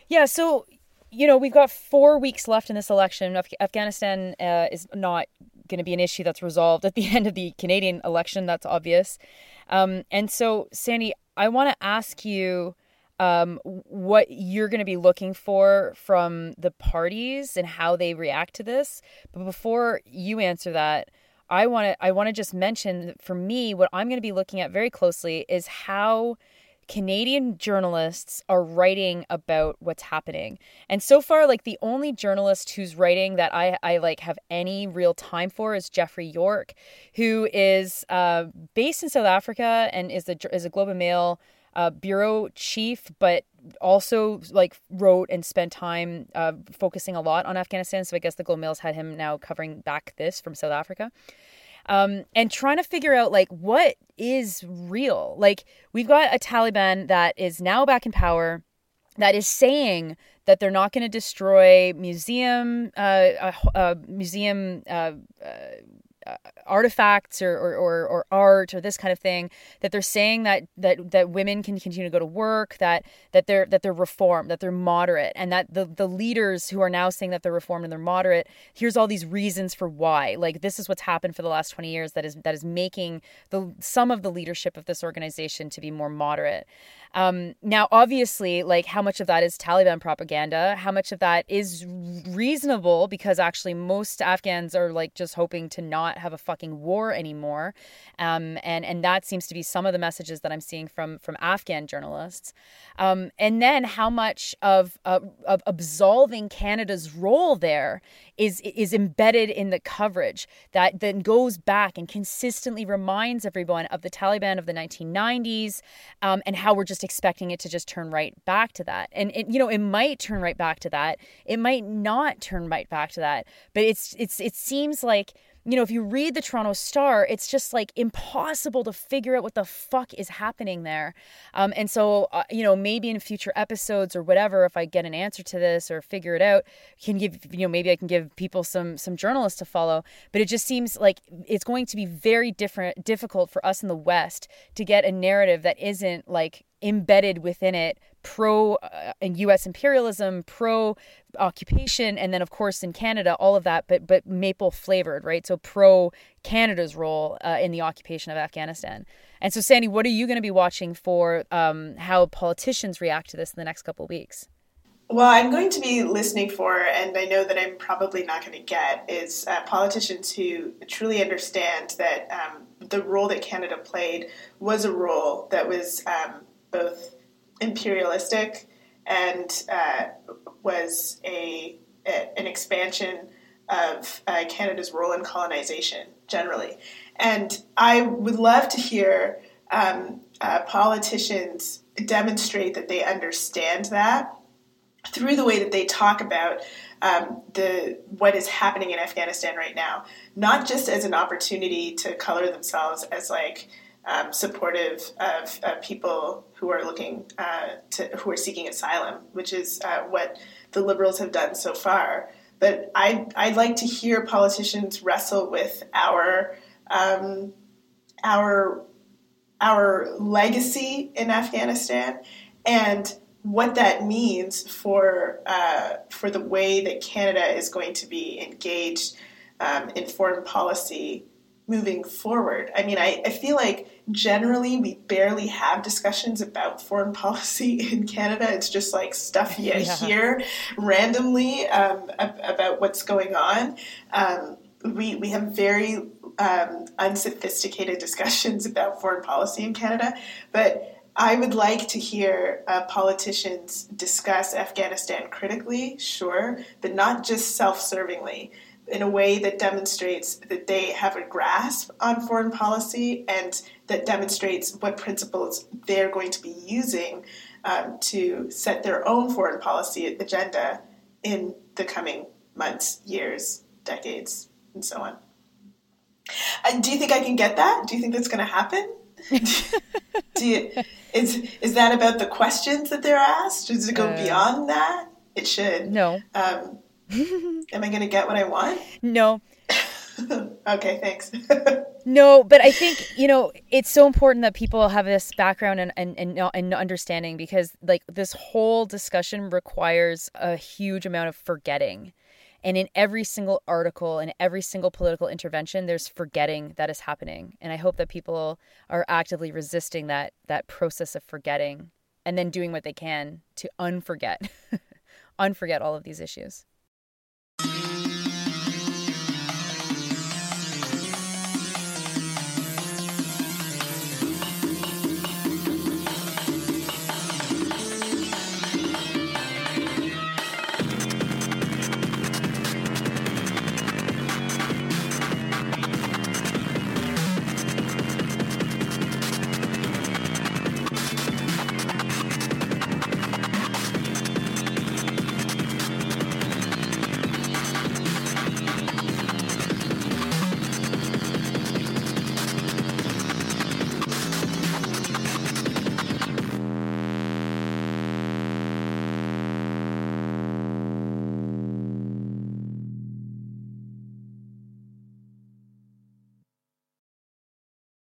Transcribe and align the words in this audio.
Yeah, 0.08 0.24
so 0.24 0.66
you 1.12 1.28
know 1.28 1.36
we've 1.36 1.52
got 1.52 1.70
four 1.70 2.18
weeks 2.18 2.48
left 2.48 2.70
in 2.70 2.76
this 2.76 2.90
election. 2.90 3.36
Af- 3.36 3.60
Afghanistan 3.60 4.34
uh, 4.40 4.66
is 4.72 4.88
not 4.94 5.26
going 5.68 5.78
to 5.78 5.84
be 5.84 5.94
an 5.94 6.00
issue 6.00 6.24
that's 6.24 6.42
resolved 6.42 6.84
at 6.84 6.96
the 6.96 7.08
end 7.16 7.28
of 7.28 7.34
the 7.34 7.52
Canadian 7.56 8.00
election. 8.04 8.46
That's 8.46 8.66
obvious. 8.66 9.16
Um, 9.68 10.02
and 10.10 10.28
so, 10.28 10.68
Sandy, 10.72 11.12
I 11.36 11.48
want 11.48 11.70
to 11.70 11.86
ask 11.86 12.24
you 12.24 12.74
um, 13.18 13.58
what 13.64 14.26
you're 14.30 14.68
going 14.68 14.80
to 14.80 14.84
be 14.84 14.96
looking 14.96 15.34
for 15.34 15.94
from 15.96 16.52
the 16.58 16.70
parties 16.70 17.56
and 17.56 17.66
how 17.66 17.96
they 17.96 18.14
react 18.14 18.54
to 18.54 18.62
this. 18.62 19.00
But 19.32 19.44
before 19.44 20.00
you 20.04 20.40
answer 20.40 20.72
that, 20.72 21.10
I 21.48 21.66
want 21.66 21.86
to 21.86 22.04
I 22.04 22.10
want 22.10 22.28
to 22.28 22.32
just 22.32 22.52
mention 22.52 23.14
for 23.20 23.34
me 23.34 23.72
what 23.72 23.88
I'm 23.92 24.08
going 24.08 24.18
to 24.18 24.22
be 24.22 24.32
looking 24.32 24.60
at 24.60 24.70
very 24.70 24.90
closely 24.90 25.46
is 25.48 25.66
how 25.66 26.36
Canadian 26.88 27.58
journalists 27.58 28.42
are 28.48 28.62
writing 28.62 29.26
about 29.28 29.76
what's 29.80 30.04
happening. 30.04 30.58
And 30.88 31.02
so 31.02 31.20
far 31.20 31.46
like 31.46 31.64
the 31.64 31.78
only 31.82 32.12
journalist 32.12 32.70
who's 32.70 32.96
writing 32.96 33.36
that 33.36 33.54
I 33.54 33.78
I 33.82 33.98
like 33.98 34.20
have 34.20 34.38
any 34.50 34.86
real 34.86 35.14
time 35.14 35.50
for 35.50 35.74
is 35.74 35.88
Geoffrey 35.88 36.26
York, 36.26 36.74
who 37.14 37.48
is 37.52 38.04
uh, 38.08 38.46
based 38.74 39.02
in 39.02 39.08
South 39.08 39.26
Africa 39.26 39.88
and 39.92 40.10
is 40.10 40.28
a 40.28 40.36
is 40.54 40.64
a 40.64 40.70
Globe 40.70 40.88
and 40.88 40.98
Mail 40.98 41.40
uh, 41.76 41.90
bureau 41.90 42.48
chief, 42.54 43.12
but 43.20 43.44
also 43.80 44.40
like 44.50 44.76
wrote 44.90 45.28
and 45.30 45.44
spent 45.44 45.70
time 45.70 46.26
uh, 46.34 46.52
focusing 46.72 47.14
a 47.14 47.20
lot 47.20 47.46
on 47.46 47.56
Afghanistan. 47.56 48.04
So 48.04 48.16
I 48.16 48.18
guess 48.18 48.34
the 48.34 48.42
Globe 48.42 48.58
Mail's 48.58 48.80
had 48.80 48.94
him 48.94 49.16
now 49.16 49.36
covering 49.36 49.80
back 49.80 50.14
this 50.16 50.40
from 50.40 50.54
South 50.54 50.72
Africa. 50.72 51.12
Um, 51.88 52.24
and 52.34 52.50
trying 52.50 52.78
to 52.78 52.82
figure 52.82 53.14
out 53.14 53.30
like 53.30 53.48
what 53.48 53.94
is 54.16 54.64
real. 54.66 55.36
Like 55.38 55.64
we've 55.92 56.08
got 56.08 56.34
a 56.34 56.38
Taliban 56.38 57.06
that 57.08 57.34
is 57.36 57.60
now 57.60 57.84
back 57.84 58.06
in 58.06 58.12
power, 58.12 58.64
that 59.18 59.34
is 59.34 59.46
saying 59.46 60.16
that 60.46 60.58
they're 60.58 60.70
not 60.70 60.92
going 60.92 61.02
to 61.02 61.08
destroy 61.08 61.92
museum, 61.94 62.90
uh, 62.96 63.52
uh, 63.74 63.94
museum 64.08 64.82
uh, 64.88 65.12
artifacts 66.66 67.40
or, 67.40 67.56
or, 67.56 67.76
or, 67.76 68.06
or, 68.06 68.26
art 68.30 68.74
or 68.74 68.80
this 68.80 68.96
kind 68.96 69.12
of 69.12 69.18
thing 69.18 69.50
that 69.80 69.92
they're 69.92 70.02
saying 70.02 70.42
that, 70.42 70.64
that 70.76 71.10
that 71.12 71.30
women 71.30 71.62
can 71.62 71.78
continue 71.78 72.08
to 72.08 72.12
go 72.12 72.18
to 72.18 72.26
work 72.26 72.76
that 72.78 73.04
that 73.32 73.46
they're 73.46 73.66
that 73.66 73.82
they're 73.82 73.92
reformed 73.92 74.50
that 74.50 74.60
they're 74.60 74.72
moderate 74.72 75.32
and 75.36 75.52
that 75.52 75.72
the 75.72 75.84
the 75.84 76.08
leaders 76.08 76.70
who 76.70 76.80
are 76.80 76.90
now 76.90 77.08
saying 77.08 77.30
that 77.30 77.42
they're 77.42 77.52
reformed 77.52 77.84
and 77.84 77.92
they're 77.92 77.98
moderate 77.98 78.48
here's 78.74 78.96
all 78.96 79.06
these 79.06 79.24
reasons 79.24 79.74
for 79.74 79.88
why. 79.88 80.36
Like 80.38 80.60
this 80.60 80.78
is 80.78 80.88
what's 80.88 81.02
happened 81.02 81.36
for 81.36 81.42
the 81.42 81.48
last 81.48 81.70
20 81.70 81.90
years 81.90 82.12
that 82.12 82.24
is 82.24 82.36
that 82.44 82.54
is 82.54 82.64
making 82.64 83.22
the 83.50 83.72
some 83.80 84.10
of 84.10 84.22
the 84.22 84.30
leadership 84.30 84.76
of 84.76 84.86
this 84.86 85.02
organization 85.04 85.70
to 85.70 85.80
be 85.80 85.90
more 85.90 86.08
moderate. 86.08 86.66
Um, 87.14 87.54
now, 87.62 87.88
obviously, 87.90 88.62
like 88.62 88.86
how 88.86 89.00
much 89.00 89.20
of 89.20 89.26
that 89.26 89.42
is 89.42 89.56
Taliban 89.56 90.00
propaganda? 90.00 90.76
How 90.76 90.92
much 90.92 91.12
of 91.12 91.18
that 91.20 91.46
is 91.48 91.86
reasonable? 92.28 93.08
Because 93.08 93.38
actually 93.38 93.74
most 93.74 94.20
Afghans 94.20 94.74
are 94.74 94.92
like 94.92 95.14
just 95.14 95.34
hoping 95.34 95.68
to 95.70 95.82
not 95.82 96.15
not 96.16 96.22
have 96.22 96.32
a 96.32 96.38
fucking 96.38 96.80
war 96.80 97.12
anymore. 97.12 97.74
Um, 98.18 98.58
and 98.62 98.84
and 98.84 99.04
that 99.04 99.24
seems 99.24 99.46
to 99.48 99.54
be 99.54 99.62
some 99.62 99.86
of 99.86 99.92
the 99.92 99.98
messages 99.98 100.40
that 100.40 100.52
I'm 100.52 100.60
seeing 100.60 100.88
from 100.88 101.18
from 101.18 101.36
Afghan 101.40 101.86
journalists. 101.86 102.52
Um, 102.98 103.30
and 103.38 103.62
then 103.62 103.84
how 103.84 104.10
much 104.10 104.54
of, 104.62 104.98
of 105.04 105.30
of 105.46 105.62
absolving 105.66 106.48
Canada's 106.48 107.14
role 107.14 107.56
there 107.56 108.00
is 108.36 108.60
is 108.60 108.92
embedded 108.92 109.50
in 109.50 109.70
the 109.70 109.80
coverage 109.80 110.48
that 110.72 111.00
then 111.00 111.20
goes 111.20 111.58
back 111.58 111.98
and 111.98 112.08
consistently 112.08 112.84
reminds 112.84 113.44
everyone 113.44 113.86
of 113.86 114.02
the 114.02 114.10
Taliban 114.10 114.58
of 114.58 114.66
the 114.66 114.72
1990s 114.72 115.80
um, 116.22 116.42
and 116.46 116.56
how 116.56 116.74
we're 116.74 116.84
just 116.84 117.04
expecting 117.04 117.50
it 117.50 117.60
to 117.60 117.68
just 117.68 117.88
turn 117.88 118.10
right 118.10 118.34
back 118.44 118.72
to 118.72 118.84
that. 118.84 119.08
And 119.12 119.30
it, 119.34 119.48
you 119.48 119.58
know, 119.58 119.68
it 119.68 119.78
might 119.78 120.18
turn 120.18 120.40
right 120.40 120.56
back 120.56 120.80
to 120.80 120.90
that. 120.90 121.18
It 121.44 121.58
might 121.58 121.84
not 121.84 122.40
turn 122.40 122.68
right 122.68 122.88
back 122.88 123.12
to 123.12 123.20
that. 123.20 123.46
But 123.74 123.84
it's 123.84 124.14
it's 124.18 124.40
it 124.40 124.54
seems 124.54 125.02
like 125.02 125.34
you 125.68 125.74
know, 125.74 125.82
if 125.82 125.90
you 125.90 126.00
read 126.00 126.34
the 126.34 126.40
Toronto 126.40 126.72
Star, 126.72 127.26
it's 127.28 127.48
just 127.48 127.72
like 127.72 127.92
impossible 127.96 128.84
to 128.84 128.92
figure 128.92 129.36
out 129.36 129.42
what 129.42 129.54
the 129.54 129.64
fuck 129.64 130.14
is 130.14 130.28
happening 130.28 130.84
there. 130.84 131.12
Um, 131.54 131.72
and 131.76 131.90
so, 131.90 132.28
uh, 132.30 132.44
you 132.50 132.62
know, 132.62 132.76
maybe 132.76 133.10
in 133.10 133.18
future 133.18 133.52
episodes 133.56 134.14
or 134.14 134.22
whatever, 134.22 134.64
if 134.64 134.76
I 134.76 134.84
get 134.84 135.04
an 135.04 135.12
answer 135.12 135.42
to 135.42 135.58
this 135.58 135.90
or 135.90 136.00
figure 136.00 136.36
it 136.36 136.42
out, 136.42 136.62
can 137.02 137.18
give 137.18 137.52
you 137.52 137.66
know 137.66 137.68
maybe 137.68 137.90
I 137.90 137.96
can 137.96 138.06
give 138.06 138.34
people 138.36 138.62
some 138.62 138.96
some 138.96 139.16
journalists 139.16 139.58
to 139.58 139.64
follow. 139.64 140.04
But 140.30 140.40
it 140.40 140.48
just 140.48 140.66
seems 140.66 140.96
like 140.96 141.20
it's 141.48 141.64
going 141.64 141.86
to 141.86 141.96
be 141.96 142.06
very 142.06 142.52
different, 142.52 143.04
difficult 143.04 143.50
for 143.50 143.64
us 143.66 143.82
in 143.82 143.88
the 143.88 143.96
West 143.96 144.46
to 144.76 144.84
get 144.84 145.04
a 145.04 145.10
narrative 145.10 145.62
that 145.62 145.80
isn't 145.80 146.28
like 146.28 146.64
embedded 146.82 147.38
within 147.38 147.74
it 147.74 147.98
pro 148.26 148.74
uh, 148.74 149.12
US 149.20 149.66
imperialism, 149.66 150.42
pro 150.42 150.96
occupation, 151.38 152.18
and 152.18 152.34
then 152.34 152.42
of 152.42 152.50
course 152.50 152.82
in 152.82 152.92
Canada 152.92 153.36
all 153.36 153.54
of 153.54 153.62
that, 153.62 153.84
but 153.86 154.04
but 154.04 154.26
maple 154.26 154.72
flavored, 154.72 155.24
right? 155.24 155.46
So 155.46 155.56
pro 155.56 156.10
Canada's 156.42 156.96
role 156.96 157.38
uh, 157.44 157.58
in 157.62 157.70
the 157.70 157.82
occupation 157.82 158.32
of 158.32 158.36
Afghanistan. 158.36 159.06
And 159.40 159.52
so, 159.52 159.60
Sandy, 159.60 159.86
what 159.86 160.04
are 160.06 160.10
you 160.10 160.26
going 160.26 160.36
to 160.36 160.42
be 160.42 160.50
watching 160.50 160.92
for 160.92 161.44
um, 161.52 161.94
how 161.96 162.26
politicians 162.26 163.00
react 163.00 163.30
to 163.30 163.36
this 163.36 163.52
in 163.52 163.60
the 163.60 163.64
next 163.64 163.82
couple 163.82 164.04
of 164.04 164.10
weeks? 164.10 164.48
Well, 165.08 165.28
I'm 165.28 165.52
going 165.52 165.70
to 165.70 165.80
be 165.80 166.02
listening 166.02 166.50
for, 166.50 166.80
and 166.80 167.16
I 167.16 167.26
know 167.26 167.44
that 167.44 167.56
I'm 167.56 167.76
probably 167.76 168.24
not 168.24 168.40
going 168.40 168.54
to 168.54 168.64
get, 168.64 169.04
is 169.08 169.46
uh, 169.46 169.62
politicians 169.62 170.32
who 170.32 170.72
truly 170.88 171.22
understand 171.22 171.94
that 171.98 172.26
um, 172.32 172.88
the 172.88 173.04
role 173.04 173.28
that 173.28 173.40
Canada 173.40 173.76
played 173.76 174.26
was 174.58 174.84
a 174.84 174.90
role 174.90 175.46
that 175.52 175.68
was 175.68 176.02
um, 176.06 176.40
both 176.72 177.15
imperialistic 177.60 178.68
and 179.06 179.64
uh, 179.70 180.04
was 180.62 181.20
a, 181.24 181.76
a, 182.06 182.38
an 182.38 182.46
expansion 182.46 183.28
of 183.68 184.22
uh, 184.26 184.44
Canada's 184.48 184.92
role 184.92 185.12
in 185.12 185.24
colonization 185.24 186.08
generally. 186.28 186.76
And 187.16 187.62
I 187.76 188.02
would 188.02 188.36
love 188.36 188.68
to 188.70 188.80
hear 188.80 189.40
um, 189.70 190.20
uh, 190.40 190.60
politicians 190.62 191.82
demonstrate 192.04 192.74
that 192.74 192.88
they 192.88 193.02
understand 193.02 193.86
that 193.86 194.36
through 195.08 195.36
the 195.36 195.44
way 195.44 195.58
that 195.60 195.72
they 195.72 195.84
talk 195.84 196.20
about 196.20 196.60
um, 197.02 197.42
the 197.54 197.98
what 198.18 198.34
is 198.34 198.46
happening 198.48 198.90
in 198.90 198.98
Afghanistan 198.98 199.56
right 199.56 199.74
now, 199.74 200.04
not 200.34 200.66
just 200.66 200.88
as 200.88 201.04
an 201.04 201.14
opportunity 201.14 201.94
to 201.94 202.14
color 202.14 202.50
themselves 202.50 203.04
as 203.04 203.30
like 203.30 203.68
um, 204.06 204.32
supportive 204.32 205.10
of 205.18 205.60
people 205.82 206.46
who 206.54 206.70
are 206.70 206.84
looking 206.84 207.24
uh, 207.38 207.68
to 207.90 208.06
who 208.18 208.30
are 208.30 208.36
seeking 208.36 208.68
asylum, 208.68 209.22
which 209.32 209.52
is 209.52 209.80
uh, 209.84 210.02
what 210.04 210.38
the 210.72 210.80
liberals 210.80 211.18
have 211.18 211.32
done 211.32 211.54
so 211.54 211.74
far. 211.74 212.30
But 212.58 212.92
I 212.94 213.26
I'd 213.34 213.56
like 213.56 213.76
to 213.76 213.86
hear 213.86 214.24
politicians 214.24 215.02
wrestle 215.02 215.50
with 215.50 215.82
our 215.92 216.56
um, 216.90 217.52
our 218.22 218.84
our 219.60 220.16
legacy 220.18 221.10
in 221.14 221.30
Afghanistan 221.30 222.20
and 222.64 223.12
what 223.42 223.74
that 223.74 224.04
means 224.04 224.70
for 224.70 225.40
uh, 225.46 225.96
for 226.10 226.30
the 226.30 226.40
way 226.40 226.84
that 226.84 227.00
Canada 227.00 227.44
is 227.56 227.68
going 227.68 227.94
to 227.94 228.06
be 228.06 228.40
engaged 228.40 229.16
um, 229.60 229.90
in 229.90 230.06
foreign 230.06 230.44
policy 230.44 231.24
moving 231.68 232.04
forward. 232.04 232.70
I 232.76 232.84
mean, 232.84 232.98
I, 232.98 233.22
I 233.24 233.30
feel 233.30 233.56
like 233.56 233.95
generally 234.10 234.76
we 234.76 234.94
barely 235.08 235.48
have 235.48 235.82
discussions 235.82 236.40
about 236.40 236.80
foreign 236.80 237.12
policy 237.24 237.92
in 237.92 238.06
Canada. 238.06 238.52
It's 238.52 238.68
just 238.68 238.92
like 238.92 239.14
stuff 239.14 239.58
you 239.58 239.72
yeah. 239.72 239.96
hear 239.96 240.42
randomly 240.76 241.66
um, 241.68 242.10
about 242.18 242.80
what's 242.80 243.02
going 243.02 243.34
on. 243.34 243.76
Um, 244.12 244.56
we, 244.84 245.16
we 245.16 245.30
have 245.30 245.54
very 245.54 246.02
um, 246.38 246.86
unsophisticated 246.98 247.98
discussions 247.98 248.66
about 248.66 249.00
foreign 249.00 249.22
policy 249.22 249.64
in 249.64 249.74
Canada, 249.74 250.14
but 250.52 250.92
I 251.16 251.34
would 251.34 251.54
like 251.54 251.88
to 251.88 251.98
hear 251.98 252.62
uh, 252.68 252.82
politicians 252.82 253.84
discuss 253.84 254.54
Afghanistan 254.54 255.28
critically, 255.30 255.96
sure, 255.98 256.58
but 256.82 256.94
not 256.94 257.24
just 257.24 257.56
self 257.56 257.80
servingly 257.80 258.50
in 258.88 259.02
a 259.02 259.08
way 259.08 259.38
that 259.38 259.58
demonstrates 259.58 260.36
that 260.36 260.66
they 260.66 260.92
have 260.92 261.16
a 261.16 261.22
grasp 261.22 261.90
on 262.00 262.20
foreign 262.26 262.50
policy 262.50 263.24
and 263.28 263.62
that 263.86 264.06
demonstrates 264.06 264.74
what 264.76 264.96
principles 264.96 265.66
they're 265.86 266.10
going 266.10 266.30
to 266.30 266.42
be 266.42 266.54
using 266.66 267.24
um, 267.64 267.98
to 268.00 268.50
set 268.50 268.82
their 268.82 269.06
own 269.06 269.32
foreign 269.32 269.60
policy 269.60 270.06
agenda 270.06 270.80
in 271.22 271.54
the 271.76 271.84
coming 271.84 272.26
months, 272.54 273.00
years, 273.04 273.64
decades, 273.84 274.48
and 274.74 274.84
so 274.84 275.00
on. 275.00 275.16
And 276.64 276.82
do 276.82 276.90
you 276.90 276.98
think 276.98 277.12
I 277.12 277.20
can 277.20 277.36
get 277.36 277.56
that? 277.56 277.84
Do 277.86 277.94
you 277.94 278.00
think 278.00 278.14
that's 278.14 278.28
going 278.28 278.38
to 278.38 278.44
happen? 278.44 278.92
do 280.34 280.46
you, 280.46 280.70
is 281.14 281.48
is 281.60 281.74
that 281.74 281.94
about 281.94 282.18
the 282.18 282.26
questions 282.26 282.90
that 282.90 283.02
they're 283.02 283.16
asked? 283.16 283.68
Does 283.68 283.88
it 283.88 283.94
go 283.94 284.08
uh, 284.08 284.22
beyond 284.22 284.68
that? 284.68 285.08
It 285.34 285.46
should. 285.46 285.90
No. 285.90 286.20
Um, 286.34 286.78
Am 287.12 287.84
I 287.84 287.88
going 287.88 288.00
to 288.00 288.08
get 288.08 288.26
what 288.26 288.36
I 288.36 288.44
want? 288.44 288.80
No. 289.02 289.40
okay, 290.66 290.98
thanks. 291.00 291.32
no, 292.04 292.44
but 292.44 292.60
I 292.60 292.70
think, 292.70 293.18
you 293.18 293.28
know, 293.28 293.52
it's 293.70 293.90
so 293.90 294.06
important 294.06 294.42
that 294.42 294.54
people 294.54 294.88
have 294.88 295.04
this 295.04 295.32
background 295.36 295.80
and, 295.80 295.92
and, 295.96 296.18
and, 296.18 296.38
and 296.54 296.74
understanding 296.74 297.36
because, 297.36 297.72
like, 297.82 298.02
this 298.08 298.32
whole 298.32 298.86
discussion 298.86 299.50
requires 299.50 300.30
a 300.34 300.56
huge 300.56 301.06
amount 301.06 301.28
of 301.28 301.36
forgetting. 301.36 302.12
And 302.64 302.76
in 302.76 302.88
every 302.94 303.22
single 303.22 303.62
article 303.68 304.18
and 304.18 304.34
every 304.40 304.62
single 304.62 304.90
political 304.90 305.28
intervention, 305.28 305.86
there's 305.86 306.08
forgetting 306.08 306.74
that 306.76 306.90
is 306.90 307.00
happening. 307.00 307.56
And 307.60 307.72
I 307.72 307.76
hope 307.76 307.96
that 307.96 308.08
people 308.08 308.58
are 308.90 309.04
actively 309.08 309.52
resisting 309.52 310.08
that 310.08 310.32
that 310.48 310.66
process 310.66 311.14
of 311.14 311.22
forgetting 311.22 311.90
and 312.24 312.36
then 312.36 312.50
doing 312.50 312.72
what 312.72 312.82
they 312.82 312.92
can 312.92 313.42
to 313.56 313.70
unforget 313.78 314.48
unforget 315.38 315.80
all 315.80 315.94
of 315.94 316.02
these 316.02 316.18
issues. 316.18 316.66